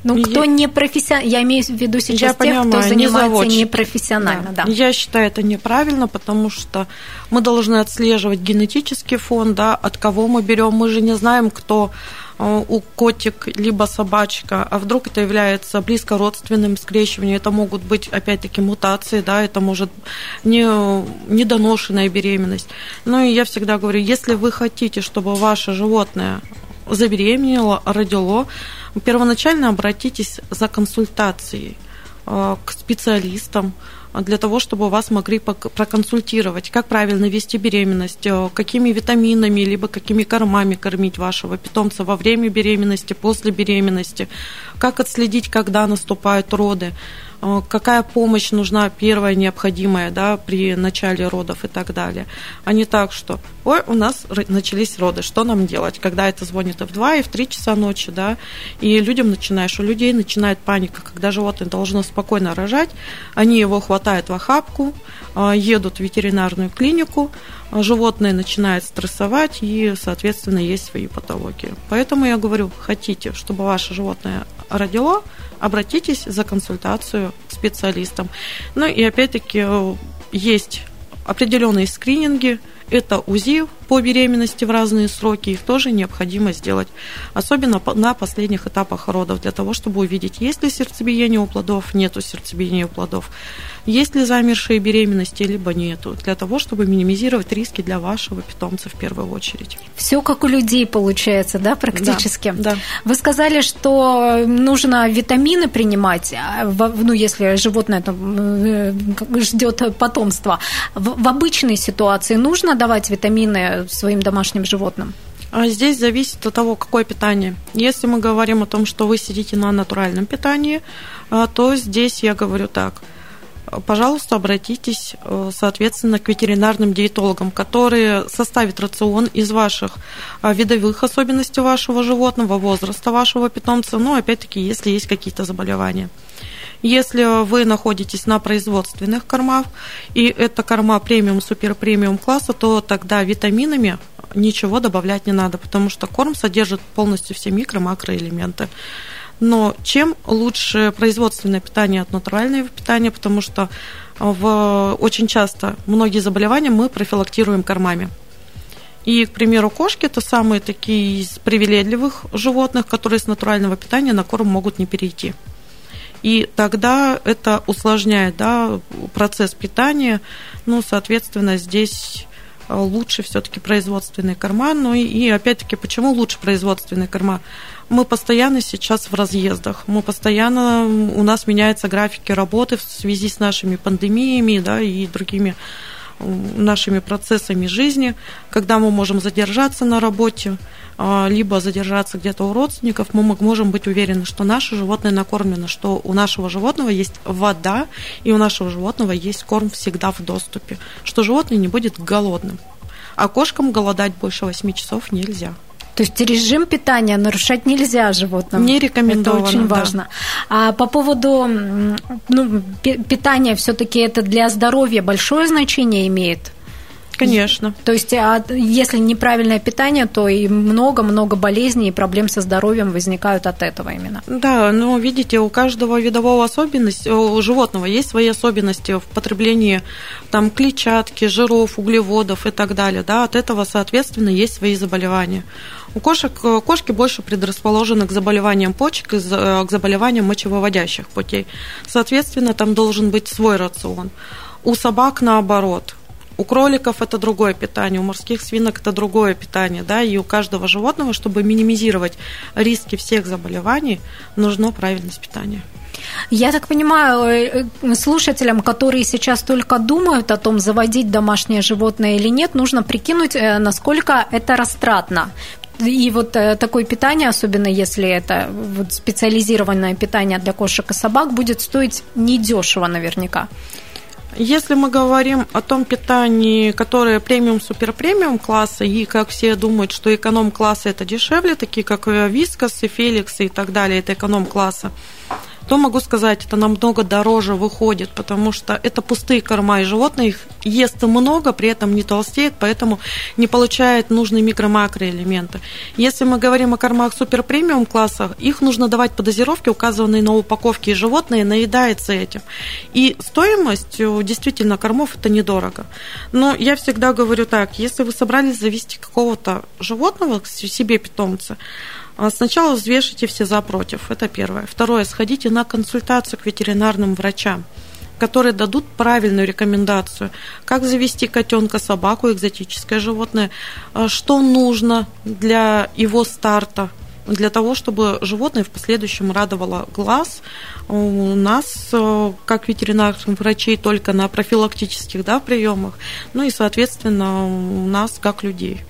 Ну, 0.04 0.22
кто 0.24 0.46
не 0.46 0.68
профессионал, 0.68 1.26
я 1.26 1.42
имею 1.44 1.64
в 1.64 1.70
виду 1.70 2.00
сейчас 2.00 2.22
я 2.22 2.30
тех, 2.30 2.38
понимаю, 2.38 2.70
кто 2.70 2.82
занимается 2.82 3.46
не 3.46 3.58
непрофессионально. 3.58 4.50
Да. 4.52 4.66
Да. 4.66 4.72
Я 4.72 4.94
считаю 4.94 5.28
это 5.28 5.44
неправильно, 5.44 6.08
потому 6.08 6.50
что 6.50 6.88
мы 7.30 7.42
должны 7.42 7.76
отслеживать 7.78 8.40
генетический 8.40 9.18
фон, 9.18 9.56
да, 9.56 9.76
от 9.76 9.98
кого 9.98 10.28
мы 10.28 10.42
берем. 10.42 10.74
Мы 10.74 10.88
же 10.90 11.02
не 11.02 11.16
знаем, 11.16 11.50
кто 11.52 11.92
э, 12.38 12.64
у 12.68 12.80
котик 12.96 13.50
либо 13.58 13.84
собачка, 13.86 14.64
а 14.64 14.80
вдруг 14.80 15.08
это 15.08 15.20
является 15.20 15.82
близко 15.82 16.18
родственным 16.18 16.78
скрещиванием. 16.78 17.36
Это 17.36 17.52
могут 17.52 17.82
быть, 17.82 18.08
опять-таки, 18.08 18.62
мутации, 18.62 19.20
да, 19.20 19.44
это 19.44 19.60
может 19.60 19.90
не, 20.46 20.64
недоношенная 21.28 22.08
беременность. 22.08 22.70
Ну 23.04 23.22
и 23.22 23.34
я 23.34 23.44
всегда 23.44 23.78
говорю, 23.78 24.00
если 24.00 24.36
вы 24.36 24.52
хотите, 24.52 25.02
чтобы 25.02 25.36
ваше 25.36 25.74
животное 25.74 26.40
забеременело, 26.90 27.82
родило, 27.86 28.48
первоначально 29.04 29.70
обратитесь 29.70 30.42
за 30.50 30.68
консультацией 30.68 31.78
э, 32.26 32.56
к 32.66 32.72
специалистам, 32.72 33.74
для 34.14 34.38
того, 34.38 34.60
чтобы 34.60 34.90
вас 34.90 35.12
могли 35.12 35.40
проконсультировать, 35.40 36.72
как 36.72 36.88
правильно 36.88 37.26
вести 37.26 37.58
беременность, 37.58 38.26
э, 38.26 38.50
какими 38.54 38.90
витаминами, 38.92 39.62
либо 39.62 39.88
какими 39.88 40.24
кормами 40.24 40.76
кормить 40.76 41.18
вашего 41.18 41.58
питомца 41.58 42.04
во 42.04 42.16
время 42.16 42.50
беременности, 42.50 43.14
после 43.14 43.52
беременности, 43.52 44.28
как 44.80 45.00
отследить, 45.00 45.50
когда 45.50 45.86
наступают 45.86 46.54
роды. 46.54 46.94
Э, 47.42 47.62
какая 47.68 48.04
помощь 48.04 48.52
нужна 48.52 48.90
первая 48.90 49.36
необходимая 49.36 50.12
да, 50.12 50.38
при 50.38 50.76
начале 50.76 51.28
родов 51.28 51.64
и 51.64 51.68
так 51.68 51.94
далее. 51.94 52.26
А 52.66 52.74
не 52.74 52.86
так, 52.86 53.12
что 53.14 53.40
ой, 53.64 53.82
у 53.88 53.94
нас 53.94 54.26
начались 54.48 55.00
роды, 55.00 55.22
что 55.22 55.44
нам 55.44 55.66
делать, 55.66 56.00
когда 56.00 56.28
это 56.28 56.44
звонит 56.46 56.82
и 56.82 56.86
в 56.86 56.92
2, 56.92 57.16
и 57.16 57.22
в 57.22 57.28
3 57.28 57.50
часа 57.50 57.76
ночи, 57.76 58.12
да, 58.12 58.38
и 58.82 59.00
людям 59.00 59.30
начинаешь, 59.30 59.80
у 59.80 59.84
людей 59.84 60.12
начинает 60.12 60.60
паника, 60.60 61.02
когда 61.02 61.32
животное 61.32 61.68
должно 61.68 62.04
спокойно 62.04 62.56
рожать, 62.56 62.90
они 63.36 63.60
его 63.60 63.80
хватают 63.80 64.30
в 64.30 64.34
охапку, 64.34 64.94
э, 65.36 65.54
едут 65.56 65.98
в 65.98 66.00
ветеринарную 66.02 66.70
клинику, 66.70 67.32
животное 67.72 68.34
начинает 68.34 68.84
стрессовать, 68.84 69.60
и, 69.62 69.94
соответственно, 70.00 70.60
есть 70.60 70.86
свои 70.86 71.08
патологии. 71.08 71.74
Поэтому 71.90 72.26
я 72.26 72.38
говорю, 72.38 72.72
хотите, 72.80 73.34
чтобы 73.34 73.66
ваше 73.66 73.94
животное 73.94 74.46
родило, 74.70 75.24
обратитесь 75.60 76.24
за 76.26 76.44
консультацию 76.44 77.34
к 77.48 77.54
специалистам. 77.54 78.30
Ну 78.76 78.86
и 78.86 79.04
опять-таки 79.04 79.64
э, 79.66 79.96
есть 80.32 80.84
определенные 81.26 81.88
скрининги, 81.88 82.60
это 82.90 83.20
УЗИ 83.20 83.66
по 83.90 84.00
беременности 84.02 84.66
в 84.66 84.70
разные 84.70 85.08
сроки, 85.08 85.50
их 85.50 85.62
тоже 85.62 85.92
необходимо 85.92 86.54
сделать, 86.54 86.88
особенно 87.34 87.82
на 87.96 88.14
последних 88.14 88.68
этапах 88.68 89.08
родов, 89.08 89.42
для 89.42 89.52
того, 89.52 89.74
чтобы 89.74 90.02
увидеть, 90.02 90.42
есть 90.42 90.62
ли 90.62 90.70
сердцебиение 90.70 91.40
у 91.40 91.48
плодов, 91.48 91.96
нету 91.96 92.22
сердцебиения 92.22 92.86
у 92.86 92.88
плодов, 92.88 93.32
есть 93.88 94.14
ли 94.14 94.26
замершие 94.26 94.78
беременности, 94.78 95.42
либо 95.42 95.74
нету, 95.74 96.16
для 96.24 96.36
того, 96.36 96.60
чтобы 96.60 96.86
минимизировать 96.86 97.52
риски 97.52 97.82
для 97.82 98.00
вашего 98.00 98.44
питомца 98.44 98.90
в 98.90 98.94
первую 98.94 99.32
очередь. 99.32 99.80
Все 99.96 100.22
как 100.22 100.44
у 100.44 100.48
людей 100.48 100.86
получается, 100.86 101.58
да, 101.58 101.76
практически? 101.76 102.52
Да. 102.52 102.74
да. 102.74 102.78
Вы 103.06 103.16
сказали, 103.16 103.62
что 103.62 104.46
нужно 104.46 105.10
витамины 105.10 105.68
принимать, 105.68 106.32
а, 106.34 106.66
ну, 106.96 107.12
если 107.12 107.56
животное 107.56 108.02
там, 108.02 108.16
э, 108.64 108.94
ждет 109.40 109.98
потомства. 109.98 110.60
В, 110.94 111.20
в 111.20 111.28
обычной 111.28 111.76
ситуации 111.76 112.36
нужно 112.36 112.76
давать 112.76 113.10
витамины 113.10 113.79
своим 113.88 114.22
домашним 114.22 114.66
животным? 114.66 115.14
А 115.52 115.68
здесь 115.68 115.98
зависит 115.98 116.46
от 116.46 116.54
того, 116.54 116.76
какое 116.76 117.04
питание. 117.04 117.56
Если 117.74 118.08
мы 118.08 118.20
говорим 118.20 118.62
о 118.62 118.68
том, 118.68 118.86
что 118.86 119.08
вы 119.08 119.18
сидите 119.18 119.56
на 119.58 119.72
натуральном 119.72 120.26
питании, 120.26 120.82
а, 121.32 121.48
то 121.48 121.76
здесь 121.76 122.24
я 122.24 122.36
говорю 122.36 122.68
так– 122.68 123.02
пожалуйста, 123.86 124.36
обратитесь, 124.36 125.16
э, 125.24 125.52
соответственно, 125.54 126.20
к 126.20 126.28
ветеринарным 126.28 126.94
диетологам, 126.94 127.52
которые 127.52 128.28
составят 128.30 128.80
рацион 128.80 129.26
из 129.34 129.52
ваших 129.52 129.98
э, 130.42 130.54
видовых 130.54 131.04
особенностей 131.04 131.62
вашего 131.62 132.04
животного, 132.04 132.58
возраста 132.58 133.12
вашего 133.12 133.50
питомца, 133.50 133.98
ну, 133.98 134.16
опять-таки, 134.16 134.60
если 134.60 134.90
есть 134.90 135.08
какие-то 135.08 135.46
заболевания. 135.46 136.10
Если 136.82 137.44
вы 137.44 137.66
находитесь 137.66 138.26
на 138.26 138.40
производственных 138.40 139.26
кормах, 139.26 139.66
и 140.14 140.26
это 140.26 140.64
корма 140.64 141.00
премиум, 141.00 141.42
супер 141.42 141.76
премиум 141.76 142.18
класса, 142.18 142.54
то 142.54 142.80
тогда 142.80 143.24
витаминами 143.24 143.98
ничего 144.34 144.80
добавлять 144.80 145.26
не 145.26 145.34
надо, 145.34 145.58
потому 145.58 145.90
что 145.90 146.08
корм 146.08 146.36
содержит 146.36 146.80
полностью 146.80 147.36
все 147.36 147.50
микро-макроэлементы. 147.50 148.70
Но 149.42 149.76
чем 149.84 150.16
лучше 150.26 150.94
производственное 150.96 151.60
питание 151.60 152.02
от 152.02 152.12
натурального 152.12 152.68
питания, 152.68 153.12
потому 153.12 153.42
что 153.42 153.70
в, 154.18 154.98
очень 155.00 155.28
часто 155.28 155.76
многие 155.86 156.20
заболевания 156.20 156.70
мы 156.70 156.90
профилактируем 156.90 157.64
кормами. 157.64 158.10
И, 159.06 159.26
к 159.26 159.32
примеру, 159.32 159.70
кошки 159.70 160.06
это 160.06 160.22
самые 160.22 160.60
такие 160.60 161.22
из 161.22 161.40
привередливых 161.40 162.26
животных, 162.34 162.86
которые 162.86 163.20
с 163.20 163.28
натурального 163.28 163.78
питания 163.78 164.14
на 164.14 164.24
корм 164.24 164.48
могут 164.48 164.78
не 164.78 164.86
перейти. 164.86 165.34
И 166.24 166.50
тогда 166.56 167.20
это 167.24 167.64
усложняет 167.68 168.38
да, 168.38 168.80
процесс 169.14 169.54
питания. 169.54 170.22
Ну, 170.66 170.82
соответственно, 170.82 171.58
здесь 171.58 172.28
э, 172.68 172.76
лучше 172.76 173.24
все-таки 173.24 173.60
производственные 173.60 174.36
корма. 174.36 174.74
Ну 174.74 174.94
и, 174.94 175.02
и 175.02 175.30
опять-таки, 175.30 175.76
почему 175.76 176.12
лучше 176.12 176.38
производственные 176.40 177.08
корма? 177.08 177.42
Мы 177.90 178.06
постоянно 178.06 178.62
сейчас 178.62 179.08
в 179.08 179.16
разъездах, 179.16 179.86
мы 179.88 180.04
постоянно, 180.04 180.86
у 180.86 181.24
нас 181.24 181.48
меняются 181.48 181.88
графики 181.88 182.32
работы 182.32 182.78
в 182.78 182.84
связи 182.84 183.30
с 183.30 183.40
нашими 183.40 183.78
пандемиями 183.78 184.60
да, 184.60 184.80
и 184.80 185.08
другими 185.08 185.56
нашими 186.20 187.00
процессами 187.00 187.66
жизни, 187.66 188.14
когда 188.50 188.78
мы 188.80 188.92
можем 188.92 189.20
задержаться 189.20 189.86
на 189.86 190.00
работе, 190.00 190.58
либо 191.30 191.62
задержаться 191.62 192.18
где-то 192.18 192.44
у 192.44 192.54
родственников, 192.54 193.14
мы 193.14 193.24
можем 193.24 193.72
быть 193.72 193.88
уверены, 193.88 194.26
что 194.26 194.44
наше 194.44 194.76
животное 194.76 195.12
накормлено, 195.12 195.68
что 195.68 196.02
у 196.04 196.14
нашего 196.14 196.50
животного 196.50 196.90
есть 196.90 197.14
вода, 197.24 197.88
и 198.26 198.34
у 198.34 198.38
нашего 198.38 198.70
животного 198.70 199.14
есть 199.14 199.44
корм 199.44 199.70
всегда 199.70 200.12
в 200.12 200.20
доступе, 200.22 200.78
что 201.06 201.24
животное 201.24 201.58
не 201.58 201.70
будет 201.70 201.98
голодным. 201.98 202.60
А 203.16 203.30
кошкам 203.30 203.72
голодать 203.72 204.14
больше 204.16 204.46
8 204.46 204.74
часов 204.74 205.12
нельзя. 205.12 205.54
То 205.96 206.04
есть 206.04 206.20
режим 206.22 206.66
питания 206.66 207.18
нарушать 207.18 207.66
нельзя 207.66 208.14
животным. 208.14 208.66
Не 208.66 208.80
рекомендовано. 208.80 209.42
Это 209.42 209.50
очень 209.50 209.68
важно. 209.68 210.08
Да. 210.50 210.70
А 210.70 210.72
по 210.72 210.86
поводу 210.86 211.46
ну, 212.30 212.62
питания, 212.82 213.56
все-таки 213.56 214.00
это 214.00 214.22
для 214.22 214.48
здоровья 214.48 215.02
большое 215.02 215.48
значение 215.48 216.08
имеет? 216.08 216.54
Конечно. 217.20 217.74
То 217.84 217.92
есть, 217.92 218.14
а 218.14 218.42
если 218.50 218.98
неправильное 218.98 219.60
питание, 219.60 220.06
то 220.06 220.30
и 220.30 220.48
много-много 220.48 221.36
болезней 221.36 221.90
и 221.90 221.92
проблем 221.92 222.30
со 222.30 222.40
здоровьем 222.40 222.92
возникают 222.92 223.46
от 223.46 223.62
этого 223.62 223.90
именно. 223.90 224.24
Да, 224.26 224.72
но 224.72 224.98
видите, 224.98 225.40
у 225.40 225.50
каждого 225.50 226.00
видового 226.00 226.46
особенности, 226.46 227.10
у 227.10 227.42
животного 227.42 227.86
есть 227.86 228.10
свои 228.10 228.30
особенности 228.30 228.98
в 228.98 229.04
потреблении 229.04 229.82
там 230.32 230.50
клетчатки, 230.50 231.26
жиров, 231.26 231.78
углеводов 231.78 232.46
и 232.46 232.52
так 232.52 232.74
далее. 232.74 233.04
Да, 233.04 233.26
от 233.26 233.36
этого, 233.36 233.66
соответственно, 233.66 234.30
есть 234.30 234.54
свои 234.54 234.76
заболевания. 234.76 235.44
У 235.96 236.00
кошек 236.00 236.32
кошки 236.66 236.94
больше 236.94 237.22
предрасположены 237.22 238.08
к 238.08 238.12
заболеваниям 238.12 238.74
почек 238.74 239.14
и 239.14 239.18
э, 239.18 239.66
к 239.66 239.72
заболеваниям 239.72 240.26
мочевыводящих 240.26 241.10
путей. 241.10 241.48
Соответственно, 241.86 242.54
там 242.54 242.74
должен 242.76 243.10
быть 243.10 243.28
свой 243.28 243.58
рацион. 243.58 244.10
У 244.64 244.76
собак 244.76 245.22
наоборот. 245.22 245.96
У 246.40 246.46
кроликов 246.46 247.02
это 247.02 247.18
другое 247.18 247.54
питание, 247.54 248.00
у 248.00 248.04
морских 248.04 248.42
свинок 248.42 248.80
это 248.80 248.94
другое 248.94 249.34
питание, 249.34 249.84
да, 249.84 250.02
и 250.02 250.16
у 250.18 250.24
каждого 250.24 250.70
животного, 250.70 251.12
чтобы 251.12 251.44
минимизировать 251.44 252.14
риски 252.56 252.96
всех 252.96 253.26
заболеваний, 253.26 254.00
нужно 254.38 254.72
правильное 254.72 255.12
питание. 255.22 255.62
Я 256.32 256.52
так 256.52 256.68
понимаю, 256.68 257.24
э, 257.24 257.66
э, 257.82 257.96
слушателям, 257.96 258.62
которые 258.62 259.04
сейчас 259.04 259.44
только 259.44 259.80
думают 259.80 260.32
о 260.32 260.38
том, 260.38 260.60
заводить 260.60 261.12
домашнее 261.12 261.62
животное 261.62 262.16
или 262.16 262.30
нет, 262.30 262.56
нужно 262.56 262.84
прикинуть, 262.84 263.36
э, 263.36 263.60
насколько 263.60 264.26
это 264.32 264.56
растратно. 264.56 265.32
И 265.88 266.10
вот 266.12 266.32
такое 266.60 266.86
питание, 266.86 267.30
особенно 267.30 267.68
если 267.68 268.08
это 268.08 268.50
специализированное 268.90 269.96
питание 269.96 270.40
для 270.40 270.54
кошек 270.54 270.92
и 270.92 270.94
собак, 270.94 271.34
будет 271.34 271.60
стоить 271.62 272.04
недешево 272.16 272.88
наверняка. 272.88 273.48
Если 274.36 274.76
мы 274.76 274.90
говорим 274.90 275.48
о 275.54 275.62
том 275.62 275.86
питании, 275.86 276.72
которое 276.72 277.20
премиум, 277.20 277.60
супер 277.60 277.94
премиум 277.94 278.38
класса, 278.38 278.86
и 278.86 279.06
как 279.06 279.30
все 279.30 279.56
думают, 279.56 279.92
что 279.92 280.14
эконом 280.14 280.52
класса 280.52 280.90
это 280.90 281.04
дешевле, 281.04 281.56
такие 281.56 281.84
как 281.84 282.08
Вискас 282.08 282.84
и 282.84 282.88
Феликс 282.88 283.40
и 283.42 283.50
так 283.50 283.74
далее, 283.74 284.00
это 284.00 284.14
эконом 284.14 284.46
класса, 284.46 284.92
то 285.70 285.78
могу 285.78 286.00
сказать, 286.00 286.46
это 286.46 286.56
намного 286.56 287.04
дороже 287.04 287.54
выходит, 287.54 288.10
потому 288.10 288.52
что 288.52 288.80
это 288.82 289.04
пустые 289.04 289.40
корма, 289.40 289.82
и 289.82 289.84
животное 289.84 290.26
их 290.26 290.40
ест 290.64 291.04
много, 291.04 291.54
при 291.54 291.70
этом 291.70 291.94
не 291.94 292.02
толстеет, 292.02 292.56
поэтому 292.60 293.00
не 293.38 293.46
получает 293.46 294.10
нужные 294.10 294.42
микро-макроэлементы. 294.42 295.60
Если 295.96 296.26
мы 296.26 296.40
говорим 296.40 296.74
о 296.74 296.78
кормах 296.78 297.14
супер-премиум 297.14 297.86
класса, 297.86 298.36
их 298.40 298.62
нужно 298.62 298.88
давать 298.88 299.12
по 299.12 299.22
дозировке, 299.22 299.70
указанной 299.70 300.22
на 300.22 300.36
упаковке, 300.36 300.92
и 300.92 300.96
животное 300.96 301.46
наедается 301.46 302.14
этим. 302.14 302.42
И 302.96 303.16
стоимость 303.20 303.98
действительно 304.24 304.78
кормов 304.78 305.16
это 305.16 305.30
недорого. 305.30 305.86
Но 306.32 306.56
я 306.56 306.76
всегда 306.78 307.14
говорю 307.14 307.46
так, 307.46 307.78
если 307.78 308.02
вы 308.02 308.12
собрались 308.12 308.60
завести 308.60 308.98
какого-то 308.98 309.66
животного 309.80 310.42
себе 310.46 310.98
питомца, 310.98 311.58
сначала 312.30 312.76
взвешите 312.76 313.28
все 313.28 313.46
за 313.46 313.62
против. 313.62 314.12
Это 314.12 314.28
первое. 314.28 314.66
Второе. 314.66 315.06
Сходите 315.06 315.50
на 315.50 315.64
консультацию 315.64 316.40
к 316.40 316.46
ветеринарным 316.46 317.16
врачам 317.16 317.64
которые 318.20 318.52
дадут 318.52 318.86
правильную 318.86 319.48
рекомендацию, 319.48 320.30
как 320.66 320.84
завести 320.84 321.28
котенка, 321.28 321.80
собаку, 321.80 322.30
экзотическое 322.30 323.00
животное, 323.00 323.50
а 323.94 324.10
что 324.10 324.42
нужно 324.42 325.08
для 325.24 325.90
его 325.96 326.26
старта, 326.26 326.90
для 327.26 327.50
того, 327.50 327.76
чтобы 327.76 328.18
животное 328.22 328.64
в 328.64 328.70
последующем 328.70 329.32
радовало 329.32 329.88
глаз. 329.96 330.42
У 330.88 331.36
нас, 331.36 331.90
э, 331.92 332.34
как 332.46 332.68
ветеринарных 332.68 333.40
врачей, 333.40 333.78
только 333.78 334.14
на 334.14 334.28
профилактических 334.28 335.24
да, 335.24 335.40
приемах, 335.40 335.94
ну 336.34 336.44
и, 336.44 336.50
соответственно, 336.50 337.46
у 337.46 337.86
нас 337.88 338.18
как 338.20 338.44
людей. 338.44 338.84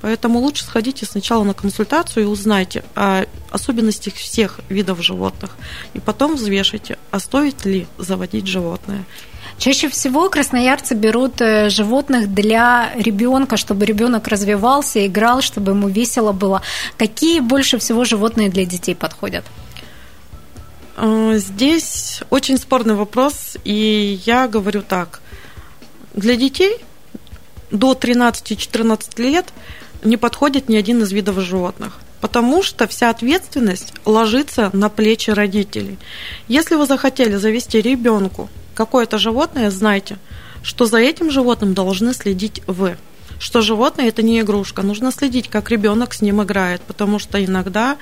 Поэтому 0.00 0.38
лучше 0.38 0.64
сходите 0.64 1.06
сначала 1.06 1.42
на 1.44 1.54
консультацию 1.54 2.24
и 2.24 2.28
узнайте 2.28 2.84
о 2.94 3.24
особенностях 3.50 4.14
всех 4.14 4.60
видов 4.68 5.02
животных. 5.02 5.56
И 5.94 6.00
потом 6.00 6.36
взвешите, 6.36 6.98
а 7.10 7.18
стоит 7.18 7.64
ли 7.64 7.86
заводить 7.98 8.46
животное. 8.46 9.04
Чаще 9.58 9.88
всего 9.88 10.30
красноярцы 10.30 10.94
берут 10.94 11.40
э, 11.40 11.68
животных 11.68 12.32
для 12.32 12.92
ребенка, 12.94 13.56
чтобы 13.56 13.86
ребенок 13.86 14.28
развивался, 14.28 15.04
играл, 15.04 15.42
чтобы 15.42 15.72
ему 15.72 15.88
весело 15.88 16.30
было. 16.30 16.62
Какие 16.96 17.40
больше 17.40 17.78
всего 17.78 18.04
животные 18.04 18.50
для 18.50 18.64
детей 18.64 18.94
подходят? 18.94 19.44
Э, 20.96 21.34
здесь 21.38 22.20
очень 22.30 22.56
спорный 22.56 22.94
вопрос, 22.94 23.56
и 23.64 24.20
я 24.24 24.46
говорю 24.46 24.82
так. 24.82 25.20
Для 26.14 26.36
детей 26.36 26.76
до 27.72 27.94
13-14 27.94 29.20
лет 29.20 29.46
не 30.02 30.16
подходит 30.16 30.68
ни 30.68 30.76
один 30.76 31.02
из 31.02 31.12
видов 31.12 31.38
животных 31.40 32.00
потому 32.20 32.62
что 32.62 32.86
вся 32.86 33.10
ответственность 33.10 33.94
ложится 34.04 34.70
на 34.72 34.88
плечи 34.88 35.30
родителей. 35.30 35.98
Если 36.48 36.74
вы 36.74 36.86
захотели 36.86 37.36
завести 37.36 37.80
ребенку 37.80 38.48
какое-то 38.74 39.18
животное, 39.18 39.70
знайте, 39.70 40.18
что 40.62 40.86
за 40.86 40.98
этим 40.98 41.30
животным 41.30 41.74
должны 41.74 42.12
следить 42.14 42.62
вы. 42.66 42.96
Что 43.38 43.60
животное 43.60 44.08
это 44.08 44.22
не 44.22 44.40
игрушка, 44.40 44.82
нужно 44.82 45.12
следить, 45.12 45.48
как 45.48 45.70
ребенок 45.70 46.12
с 46.12 46.22
ним 46.22 46.42
играет, 46.42 46.80
потому 46.82 47.20
что 47.20 47.42
иногда 47.44 47.96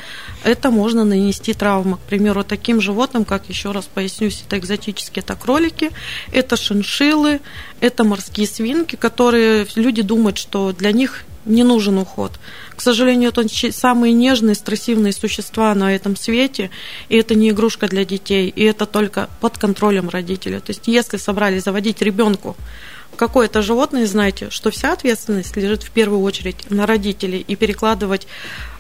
это 0.44 0.70
можно 0.70 1.04
нанести 1.04 1.52
травму. 1.52 1.96
К 1.96 2.00
примеру, 2.00 2.42
таким 2.42 2.80
животным, 2.80 3.26
как 3.26 3.46
еще 3.50 3.72
раз 3.72 3.84
пояснюсь, 3.84 4.42
это 4.46 4.56
экзотические, 4.56 5.22
это 5.22 5.34
кролики, 5.34 5.90
это 6.32 6.56
шиншиллы, 6.56 7.42
это 7.80 8.02
морские 8.02 8.46
свинки, 8.46 8.96
которые 8.96 9.66
люди 9.74 10.00
думают, 10.00 10.38
что 10.38 10.72
для 10.72 10.92
них 10.92 11.26
не 11.46 11.64
нужен 11.64 11.98
уход. 11.98 12.32
К 12.76 12.80
сожалению, 12.82 13.30
это 13.30 13.46
самые 13.72 14.12
нежные, 14.12 14.54
стрессивные 14.54 15.12
существа 15.12 15.74
на 15.74 15.94
этом 15.94 16.16
свете, 16.16 16.70
и 17.08 17.16
это 17.16 17.34
не 17.34 17.50
игрушка 17.50 17.88
для 17.88 18.04
детей, 18.04 18.48
и 18.48 18.64
это 18.64 18.84
только 18.84 19.30
под 19.40 19.56
контролем 19.56 20.08
родителя. 20.08 20.60
То 20.60 20.70
есть, 20.70 20.82
если 20.86 21.16
собрались 21.16 21.64
заводить 21.64 22.02
ребенку 22.02 22.56
какое-то 23.16 23.62
животное, 23.62 24.06
знайте, 24.06 24.50
что 24.50 24.70
вся 24.70 24.92
ответственность 24.92 25.56
лежит 25.56 25.82
в 25.82 25.90
первую 25.90 26.20
очередь 26.20 26.70
на 26.70 26.86
родителей, 26.86 27.44
и 27.46 27.56
перекладывать 27.56 28.26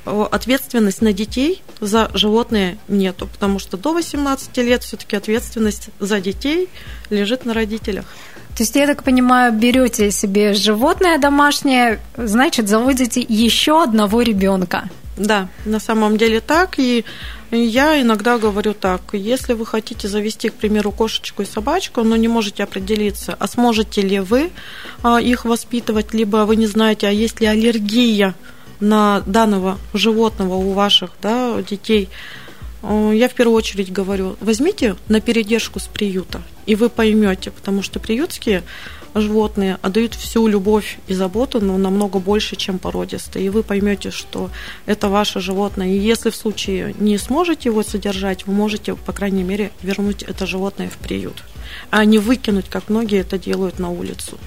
э, 0.04 0.26
ответственность 0.30 1.00
на 1.00 1.12
детей 1.12 1.62
за 1.80 2.10
животные 2.14 2.78
нету, 2.88 3.26
потому 3.26 3.58
что 3.58 3.76
до 3.76 3.94
18 3.94 4.56
лет 4.58 4.82
все-таки 4.82 5.16
ответственность 5.16 5.88
за 6.00 6.20
детей 6.20 6.68
лежит 7.10 7.44
на 7.44 7.54
родителях. 7.54 8.04
То 8.56 8.62
есть, 8.62 8.74
я 8.74 8.86
так 8.86 9.04
понимаю, 9.04 9.52
берете 9.52 10.10
себе 10.10 10.54
животное 10.54 11.18
домашнее, 11.18 12.00
значит, 12.16 12.68
заводите 12.68 13.20
еще 13.20 13.82
одного 13.82 14.22
ребенка. 14.22 14.88
Да, 15.18 15.48
на 15.66 15.78
самом 15.78 16.16
деле 16.16 16.40
так. 16.40 16.78
И 16.78 17.04
я 17.50 18.00
иногда 18.00 18.38
говорю 18.38 18.72
так, 18.72 19.02
если 19.12 19.52
вы 19.52 19.66
хотите 19.66 20.08
завести, 20.08 20.48
к 20.48 20.54
примеру, 20.54 20.90
кошечку 20.90 21.42
и 21.42 21.46
собачку, 21.46 22.02
но 22.02 22.16
не 22.16 22.28
можете 22.28 22.62
определиться, 22.62 23.36
а 23.38 23.46
сможете 23.46 24.00
ли 24.00 24.20
вы 24.20 24.50
а, 25.02 25.20
их 25.20 25.44
воспитывать, 25.44 26.14
либо 26.14 26.38
вы 26.46 26.56
не 26.56 26.66
знаете, 26.66 27.08
а 27.08 27.10
есть 27.10 27.40
ли 27.40 27.46
аллергия 27.46 28.34
на 28.80 29.20
данного 29.26 29.78
животного 29.94 30.54
у 30.54 30.72
ваших 30.72 31.10
да, 31.22 31.62
детей, 31.62 32.08
я 33.12 33.28
в 33.28 33.34
первую 33.34 33.56
очередь 33.56 33.92
говорю, 33.92 34.36
возьмите 34.40 34.96
на 35.08 35.20
передержку 35.20 35.80
с 35.80 35.86
приюта, 35.86 36.42
и 36.66 36.74
вы 36.74 36.88
поймете, 36.88 37.50
потому 37.50 37.82
что 37.82 38.00
приютские 38.00 38.62
животные 39.14 39.78
отдают 39.82 40.14
всю 40.14 40.46
любовь 40.46 40.98
и 41.08 41.14
заботу, 41.14 41.60
но 41.60 41.78
намного 41.78 42.18
больше, 42.18 42.56
чем 42.56 42.78
породистые. 42.78 43.46
И 43.46 43.48
вы 43.48 43.62
поймете, 43.62 44.10
что 44.10 44.50
это 44.84 45.08
ваше 45.08 45.40
животное. 45.40 45.88
И 45.88 45.98
если 45.98 46.30
в 46.30 46.36
случае 46.36 46.94
не 46.98 47.18
сможете 47.18 47.70
его 47.70 47.82
содержать, 47.82 48.46
вы 48.46 48.52
можете, 48.52 48.94
по 48.94 49.12
крайней 49.12 49.42
мере, 49.42 49.70
вернуть 49.82 50.22
это 50.22 50.46
животное 50.46 50.88
в 50.88 50.96
приют, 50.98 51.42
а 51.90 52.04
не 52.04 52.18
выкинуть, 52.18 52.68
как 52.68 52.88
многие 52.88 53.20
это 53.20 53.38
делают 53.38 53.78
на 53.78 53.90
улицу. 53.90 54.38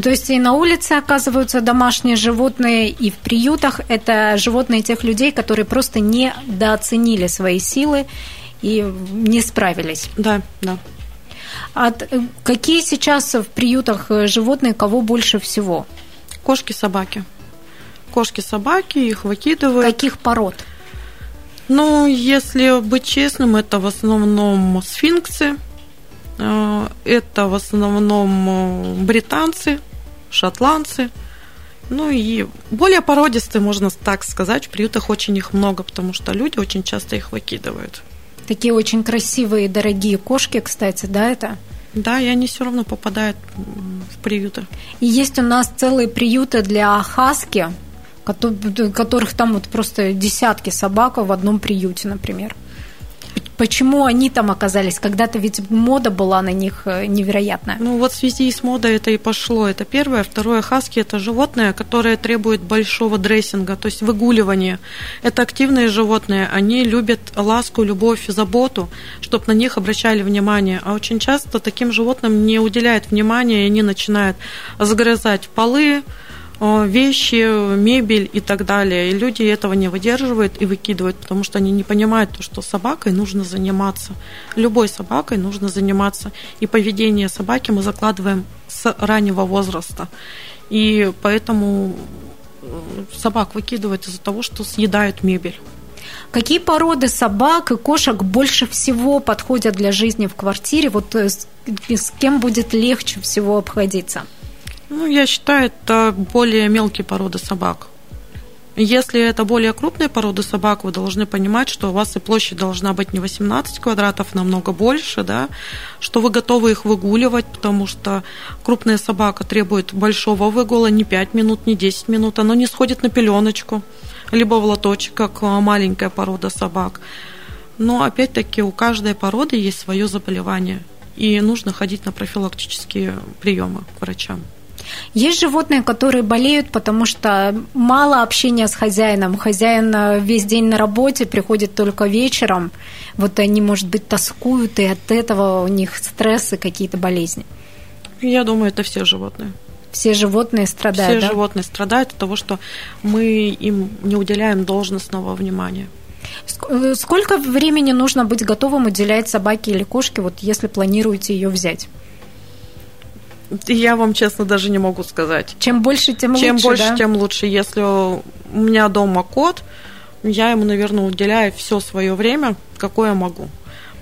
То 0.00 0.10
есть 0.10 0.30
и 0.30 0.38
на 0.38 0.52
улице 0.52 0.92
оказываются 0.92 1.60
домашние 1.60 2.14
животные, 2.14 2.88
и 2.88 3.10
в 3.10 3.14
приютах 3.14 3.80
это 3.88 4.36
животные 4.36 4.82
тех 4.82 5.02
людей, 5.02 5.32
которые 5.32 5.64
просто 5.64 5.98
недооценили 5.98 7.26
свои 7.26 7.58
силы 7.58 8.06
и 8.62 8.82
не 9.12 9.40
справились. 9.40 10.08
Да, 10.16 10.42
да. 10.60 10.78
А 11.74 11.92
какие 12.44 12.80
сейчас 12.80 13.34
в 13.34 13.44
приютах 13.44 14.10
э, 14.10 14.26
животные, 14.26 14.74
кого 14.74 15.00
больше 15.00 15.38
всего? 15.38 15.86
Кошки, 16.44 16.72
собаки. 16.72 17.24
Кошки, 18.12 18.40
собаки, 18.40 18.98
их 18.98 19.24
выкидывают. 19.24 19.84
Каких 19.84 20.18
пород? 20.18 20.54
Ну, 21.68 22.06
если 22.06 22.80
быть 22.80 23.04
честным, 23.04 23.56
это 23.56 23.78
в 23.78 23.86
основном 23.86 24.80
сфинксы, 24.82 25.56
э, 26.38 26.86
это 27.04 27.46
в 27.46 27.54
основном 27.54 29.04
британцы, 29.04 29.80
шотландцы. 30.30 31.10
Ну 31.90 32.10
и 32.10 32.46
более 32.70 33.00
породистые, 33.00 33.62
можно 33.62 33.90
так 33.90 34.24
сказать, 34.24 34.66
в 34.66 34.70
приютах 34.70 35.08
очень 35.10 35.36
их 35.36 35.52
много, 35.52 35.82
потому 35.82 36.12
что 36.12 36.32
люди 36.32 36.58
очень 36.58 36.82
часто 36.82 37.16
их 37.16 37.32
выкидывают. 37.32 38.02
Такие 38.46 38.74
очень 38.74 39.02
красивые 39.02 39.66
и 39.66 39.68
дорогие 39.68 40.18
кошки, 40.18 40.60
кстати, 40.60 41.06
да, 41.06 41.30
это? 41.30 41.56
Да, 41.94 42.20
и 42.20 42.26
они 42.26 42.46
все 42.46 42.64
равно 42.64 42.84
попадают 42.84 43.36
в 43.56 44.18
приюты. 44.22 44.66
И 45.00 45.06
есть 45.06 45.38
у 45.38 45.42
нас 45.42 45.72
целые 45.76 46.08
приюты 46.08 46.62
для 46.62 47.02
хаски, 47.02 47.72
которых 48.24 49.32
там 49.32 49.54
вот 49.54 49.68
просто 49.68 50.12
десятки 50.12 50.68
собак 50.70 51.16
в 51.16 51.32
одном 51.32 51.58
приюте, 51.58 52.08
например. 52.08 52.54
Почему 53.58 54.04
они 54.04 54.30
там 54.30 54.50
оказались? 54.52 55.00
Когда-то 55.00 55.40
ведь 55.40 55.68
мода 55.68 56.10
была 56.10 56.42
на 56.42 56.52
них 56.52 56.82
э, 56.84 57.06
невероятная. 57.06 57.76
Ну 57.80 57.98
вот 57.98 58.12
в 58.12 58.14
связи 58.14 58.50
с 58.50 58.62
модой 58.62 58.94
это 58.94 59.10
и 59.10 59.18
пошло. 59.18 59.66
Это 59.66 59.84
первое. 59.84 60.22
Второе, 60.22 60.62
хаски– 60.62 61.00
это 61.00 61.18
животное, 61.18 61.72
которое 61.72 62.16
требует 62.16 62.60
большого 62.60 63.18
дрессинга, 63.18 63.74
то 63.74 63.86
есть 63.86 64.00
выгуливания. 64.00 64.78
Это 65.24 65.42
активные 65.42 65.88
животные. 65.88 66.48
Они 66.52 66.84
любят 66.84 67.18
ласку, 67.34 67.82
любовь, 67.82 68.26
заботу, 68.28 68.88
чтобы 69.20 69.44
на 69.48 69.52
них 69.52 69.76
обращали 69.76 70.22
внимание. 70.22 70.80
А 70.84 70.94
очень 70.94 71.18
часто 71.18 71.58
таким 71.58 71.90
животным 71.92 72.46
не 72.46 72.60
уделяют 72.60 73.10
внимания, 73.10 73.64
и 73.64 73.66
они 73.66 73.82
начинают 73.82 74.36
загрызать 74.78 75.48
полы, 75.48 76.04
вещи, 76.60 77.76
мебель 77.76 78.28
и 78.32 78.40
так 78.40 78.64
далее. 78.64 79.10
И 79.10 79.18
люди 79.18 79.42
этого 79.42 79.74
не 79.74 79.88
выдерживают 79.88 80.60
и 80.60 80.66
выкидывают, 80.66 81.16
потому 81.16 81.44
что 81.44 81.58
они 81.58 81.70
не 81.70 81.84
понимают, 81.84 82.30
что 82.40 82.62
собакой 82.62 83.12
нужно 83.12 83.44
заниматься. 83.44 84.12
Любой 84.56 84.88
собакой 84.88 85.38
нужно 85.38 85.68
заниматься. 85.68 86.32
И 86.60 86.66
поведение 86.66 87.28
собаки 87.28 87.70
мы 87.70 87.82
закладываем 87.82 88.44
с 88.66 88.94
раннего 88.98 89.42
возраста. 89.42 90.08
И 90.68 91.12
поэтому 91.22 91.96
э, 92.62 93.04
собак 93.16 93.54
выкидывают 93.54 94.06
из-за 94.06 94.20
того, 94.20 94.42
что 94.42 94.64
съедают 94.64 95.22
мебель. 95.22 95.58
Какие 96.30 96.58
породы 96.58 97.08
собак 97.08 97.70
и 97.70 97.76
кошек 97.76 98.22
больше 98.22 98.66
всего 98.66 99.20
подходят 99.20 99.74
для 99.76 99.92
жизни 99.92 100.26
в 100.26 100.34
квартире? 100.34 100.90
Вот 100.90 101.14
э, 101.14 101.28
с, 101.28 101.46
с 101.88 102.12
кем 102.18 102.40
будет 102.40 102.72
легче 102.72 103.20
всего 103.20 103.58
обходиться? 103.58 104.26
Ну, 104.88 105.06
я 105.06 105.26
считаю, 105.26 105.66
это 105.66 106.14
более 106.32 106.68
мелкие 106.68 107.04
породы 107.04 107.38
собак. 107.38 107.88
Если 108.80 109.20
это 109.20 109.44
более 109.44 109.72
крупные 109.72 110.08
породы 110.08 110.44
собак, 110.44 110.84
вы 110.84 110.92
должны 110.92 111.26
понимать, 111.26 111.68
что 111.68 111.88
у 111.88 111.92
вас 111.92 112.14
и 112.14 112.20
площадь 112.20 112.58
должна 112.58 112.92
быть 112.92 113.12
не 113.12 113.18
18 113.18 113.80
квадратов, 113.80 114.36
намного 114.36 114.70
больше, 114.70 115.24
да, 115.24 115.48
что 115.98 116.20
вы 116.20 116.30
готовы 116.30 116.70
их 116.70 116.84
выгуливать, 116.84 117.44
потому 117.46 117.88
что 117.88 118.22
крупная 118.62 118.96
собака 118.96 119.44
требует 119.44 119.92
большого 119.92 120.48
выгула, 120.48 120.86
не 120.86 121.02
5 121.02 121.34
минут, 121.34 121.66
не 121.66 121.74
10 121.74 122.06
минут, 122.06 122.38
оно 122.38 122.54
не 122.54 122.68
сходит 122.68 123.02
на 123.02 123.10
пеленочку, 123.10 123.82
либо 124.30 124.54
в 124.54 124.64
лоточек, 124.64 125.12
как 125.12 125.42
маленькая 125.42 126.08
порода 126.08 126.48
собак. 126.48 127.00
Но 127.78 128.04
опять-таки 128.04 128.62
у 128.62 128.70
каждой 128.70 129.16
породы 129.16 129.56
есть 129.56 129.80
свое 129.80 130.06
заболевание, 130.06 130.80
и 131.16 131.40
нужно 131.40 131.72
ходить 131.72 132.06
на 132.06 132.12
профилактические 132.12 133.14
приемы 133.40 133.82
к 133.98 134.02
врачам. 134.02 134.40
Есть 135.14 135.40
животные, 135.40 135.82
которые 135.82 136.22
болеют, 136.22 136.70
потому 136.70 137.06
что 137.06 137.54
мало 137.74 138.22
общения 138.22 138.68
с 138.68 138.74
хозяином. 138.74 139.36
Хозяин 139.36 139.94
э, 139.94 140.20
весь 140.20 140.44
день 140.44 140.66
на 140.66 140.78
работе, 140.78 141.26
приходит 141.26 141.74
только 141.74 142.06
вечером. 142.06 142.70
Вот 143.16 143.38
они, 143.38 143.60
может 143.60 143.88
быть, 143.88 144.06
тоскуют, 144.06 144.78
и 144.78 144.84
от 144.84 145.10
этого 145.10 145.64
у 145.64 145.68
них 145.68 145.96
стрессы, 145.96 146.56
какие-то 146.56 146.96
болезни. 146.96 147.44
Я 148.20 148.44
думаю, 148.44 148.68
это 148.68 148.82
все 148.82 149.04
животные. 149.04 149.52
Все 149.92 150.14
животные 150.14 150.66
страдают. 150.66 151.18
Все 151.18 151.20
да? 151.20 151.32
животные 151.32 151.62
страдают 151.62 152.10
от 152.10 152.16
того, 152.16 152.36
что 152.36 152.58
мы 153.02 153.48
им 153.48 153.90
не 154.02 154.16
уделяем 154.16 154.64
должностного 154.64 155.34
внимания. 155.34 155.86
Э, 156.68 156.94
сколько 156.94 157.38
времени 157.38 157.92
нужно 157.92 158.24
быть 158.24 158.44
готовым 158.44 158.86
уделять 158.86 159.28
собаке 159.28 159.72
или 159.72 159.84
кошке, 159.84 160.20
вот 160.22 160.34
если 160.40 160.66
планируете 160.66 161.34
ее 161.34 161.48
взять? 161.48 161.88
Я 163.66 163.96
вам 163.96 164.12
честно 164.12 164.44
даже 164.44 164.70
не 164.70 164.78
могу 164.78 165.02
сказать. 165.02 165.56
Чем 165.58 165.82
больше, 165.82 166.12
тем 166.12 166.34
Чем 166.34 166.56
лучше. 166.56 166.62
Чем 166.62 166.70
больше, 166.70 166.88
да? 166.88 166.96
тем 166.96 167.16
лучше. 167.16 167.46
Если 167.46 167.80
у 167.80 168.22
меня 168.52 168.88
дома 168.88 169.22
кот, 169.22 169.62
я 170.22 170.50
ему, 170.50 170.64
наверное, 170.64 171.04
уделяю 171.04 171.52
все 171.52 171.80
свое 171.80 172.14
время, 172.14 172.56
какое 172.76 173.14
могу. 173.14 173.48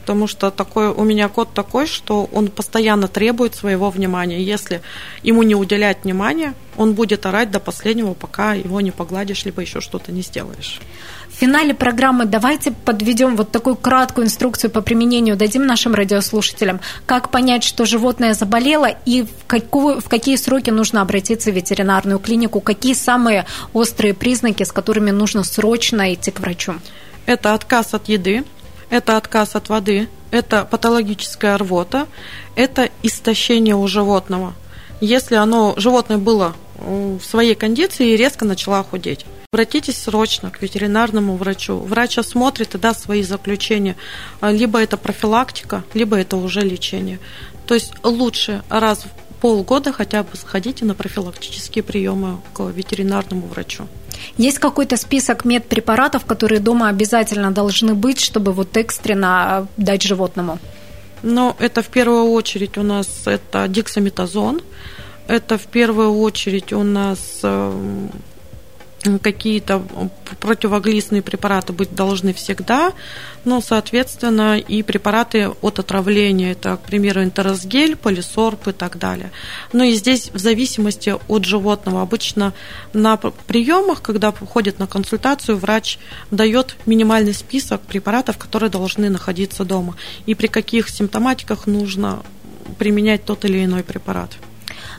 Потому 0.06 0.28
что 0.28 0.52
такой, 0.52 0.90
у 0.90 1.02
меня 1.02 1.28
кот 1.28 1.52
такой, 1.52 1.88
что 1.88 2.28
он 2.32 2.46
постоянно 2.46 3.08
требует 3.08 3.56
своего 3.56 3.90
внимания. 3.90 4.40
Если 4.40 4.80
ему 5.24 5.42
не 5.42 5.56
уделять 5.56 6.04
внимания, 6.04 6.54
он 6.76 6.94
будет 6.94 7.26
орать 7.26 7.50
до 7.50 7.58
последнего, 7.58 8.14
пока 8.14 8.54
его 8.54 8.80
не 8.80 8.92
погладишь, 8.92 9.44
либо 9.44 9.62
еще 9.62 9.80
что-то 9.80 10.12
не 10.12 10.22
сделаешь. 10.22 10.80
В 11.28 11.34
финале 11.34 11.74
программы 11.74 12.24
давайте 12.24 12.70
подведем 12.70 13.34
вот 13.34 13.50
такую 13.50 13.74
краткую 13.74 14.28
инструкцию 14.28 14.70
по 14.70 14.80
применению, 14.80 15.36
дадим 15.36 15.66
нашим 15.66 15.92
радиослушателям, 15.92 16.78
как 17.04 17.32
понять, 17.32 17.64
что 17.64 17.84
животное 17.84 18.34
заболело 18.34 18.88
и 19.06 19.22
в, 19.22 19.46
какую, 19.48 20.00
в 20.00 20.08
какие 20.08 20.36
сроки 20.36 20.70
нужно 20.70 21.02
обратиться 21.02 21.50
в 21.50 21.54
ветеринарную 21.54 22.20
клинику, 22.20 22.60
какие 22.60 22.94
самые 22.94 23.44
острые 23.72 24.14
признаки, 24.14 24.62
с 24.62 24.70
которыми 24.70 25.10
нужно 25.10 25.42
срочно 25.42 26.14
идти 26.14 26.30
к 26.30 26.38
врачу. 26.38 26.76
Это 27.26 27.54
отказ 27.54 27.92
от 27.92 28.08
еды, 28.08 28.44
это 28.90 29.16
отказ 29.16 29.56
от 29.56 29.68
воды, 29.68 30.08
это 30.30 30.64
патологическая 30.64 31.56
рвота, 31.56 32.06
это 32.54 32.90
истощение 33.02 33.76
у 33.76 33.86
животного. 33.86 34.54
Если 35.00 35.34
оно, 35.34 35.74
животное 35.76 36.18
было 36.18 36.54
в 36.78 37.20
своей 37.20 37.54
кондиции 37.54 38.10
и 38.10 38.16
резко 38.16 38.44
начало 38.44 38.82
худеть. 38.82 39.26
Обратитесь 39.52 40.02
срочно 40.02 40.50
к 40.50 40.60
ветеринарному 40.60 41.36
врачу. 41.36 41.78
Врач 41.78 42.18
осмотрит 42.18 42.74
и 42.74 42.78
даст 42.78 43.04
свои 43.04 43.22
заключения. 43.22 43.96
А, 44.40 44.50
либо 44.50 44.82
это 44.82 44.96
профилактика, 44.96 45.84
либо 45.94 46.18
это 46.18 46.36
уже 46.36 46.60
лечение. 46.60 47.18
То 47.66 47.74
есть 47.74 47.92
лучше 48.02 48.62
раз 48.68 49.04
в 49.04 49.40
полгода 49.40 49.92
хотя 49.92 50.22
бы 50.22 50.36
сходите 50.36 50.84
на 50.84 50.94
профилактические 50.94 51.84
приемы 51.84 52.40
к 52.52 52.60
ветеринарному 52.64 53.46
врачу. 53.46 53.86
Есть 54.36 54.58
какой-то 54.58 54.96
список 54.96 55.44
медпрепаратов, 55.44 56.24
которые 56.24 56.60
дома 56.60 56.88
обязательно 56.88 57.50
должны 57.50 57.94
быть, 57.94 58.20
чтобы 58.20 58.52
вот 58.52 58.76
экстренно 58.76 59.66
дать 59.76 60.02
животному? 60.02 60.58
Ну, 61.22 61.56
это 61.58 61.82
в 61.82 61.88
первую 61.88 62.30
очередь 62.32 62.78
у 62.78 62.82
нас 62.82 63.08
это 63.26 63.66
дексаметазон, 63.68 64.60
это 65.28 65.58
в 65.58 65.66
первую 65.66 66.18
очередь 66.18 66.72
у 66.72 66.82
нас 66.82 67.40
эм, 67.42 68.10
какие-то 69.22 69.82
противоглистные 70.40 71.22
препараты 71.22 71.72
быть 71.72 71.94
должны 71.94 72.32
всегда, 72.32 72.92
но, 73.44 73.60
соответственно, 73.60 74.58
и 74.58 74.82
препараты 74.82 75.48
от 75.60 75.78
отравления, 75.78 76.52
это, 76.52 76.76
к 76.76 76.80
примеру, 76.80 77.22
интеросгель, 77.22 77.96
полисорб 77.96 78.68
и 78.68 78.72
так 78.72 78.98
далее. 78.98 79.30
Но 79.72 79.84
и 79.84 79.92
здесь 79.92 80.30
в 80.32 80.38
зависимости 80.38 81.14
от 81.28 81.44
животного. 81.44 82.02
Обычно 82.02 82.52
на 82.92 83.16
приемах, 83.16 84.02
когда 84.02 84.32
ходят 84.32 84.78
на 84.78 84.86
консультацию, 84.86 85.56
врач 85.56 85.98
дает 86.30 86.76
минимальный 86.86 87.34
список 87.34 87.80
препаратов, 87.82 88.38
которые 88.38 88.70
должны 88.70 89.10
находиться 89.10 89.64
дома, 89.64 89.96
и 90.26 90.34
при 90.34 90.48
каких 90.48 90.88
симптоматиках 90.88 91.66
нужно 91.66 92.22
применять 92.78 93.24
тот 93.24 93.44
или 93.44 93.64
иной 93.64 93.82
препарат. 93.82 94.30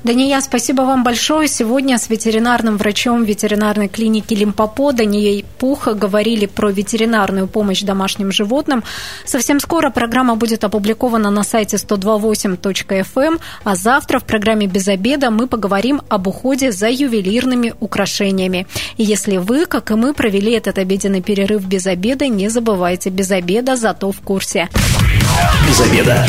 Дания, 0.03 0.39
спасибо 0.41 0.83
вам 0.83 1.03
большое. 1.03 1.47
Сегодня 1.47 1.97
с 1.97 2.09
ветеринарным 2.09 2.77
врачом 2.77 3.23
ветеринарной 3.23 3.87
клиники 3.87 4.33
Лимпопо 4.33 4.91
Данией 4.91 5.43
Пуха 5.57 5.93
говорили 5.93 6.45
про 6.45 6.69
ветеринарную 6.69 7.47
помощь 7.47 7.81
домашним 7.81 8.31
животным. 8.31 8.83
Совсем 9.25 9.59
скоро 9.59 9.89
программа 9.89 10.35
будет 10.35 10.63
опубликована 10.63 11.31
на 11.31 11.43
сайте 11.43 11.77
128.fm, 11.77 13.25
эм, 13.25 13.39
а 13.63 13.75
завтра 13.75 14.19
в 14.19 14.25
программе 14.25 14.67
«Без 14.67 14.87
обеда» 14.87 15.31
мы 15.31 15.47
поговорим 15.47 16.01
об 16.09 16.27
уходе 16.27 16.71
за 16.71 16.89
ювелирными 16.89 17.73
украшениями. 17.79 18.67
И 18.97 19.03
если 19.03 19.37
вы, 19.37 19.65
как 19.65 19.91
и 19.91 19.95
мы, 19.95 20.13
провели 20.13 20.51
этот 20.53 20.77
обеденный 20.77 21.21
перерыв 21.21 21.65
без 21.65 21.87
обеда, 21.87 22.27
не 22.27 22.49
забывайте, 22.49 23.09
без 23.09 23.31
обеда 23.31 23.75
зато 23.75 24.11
в 24.11 24.19
курсе. 24.21 24.69
Без 25.67 25.81
обеда. 25.81 26.25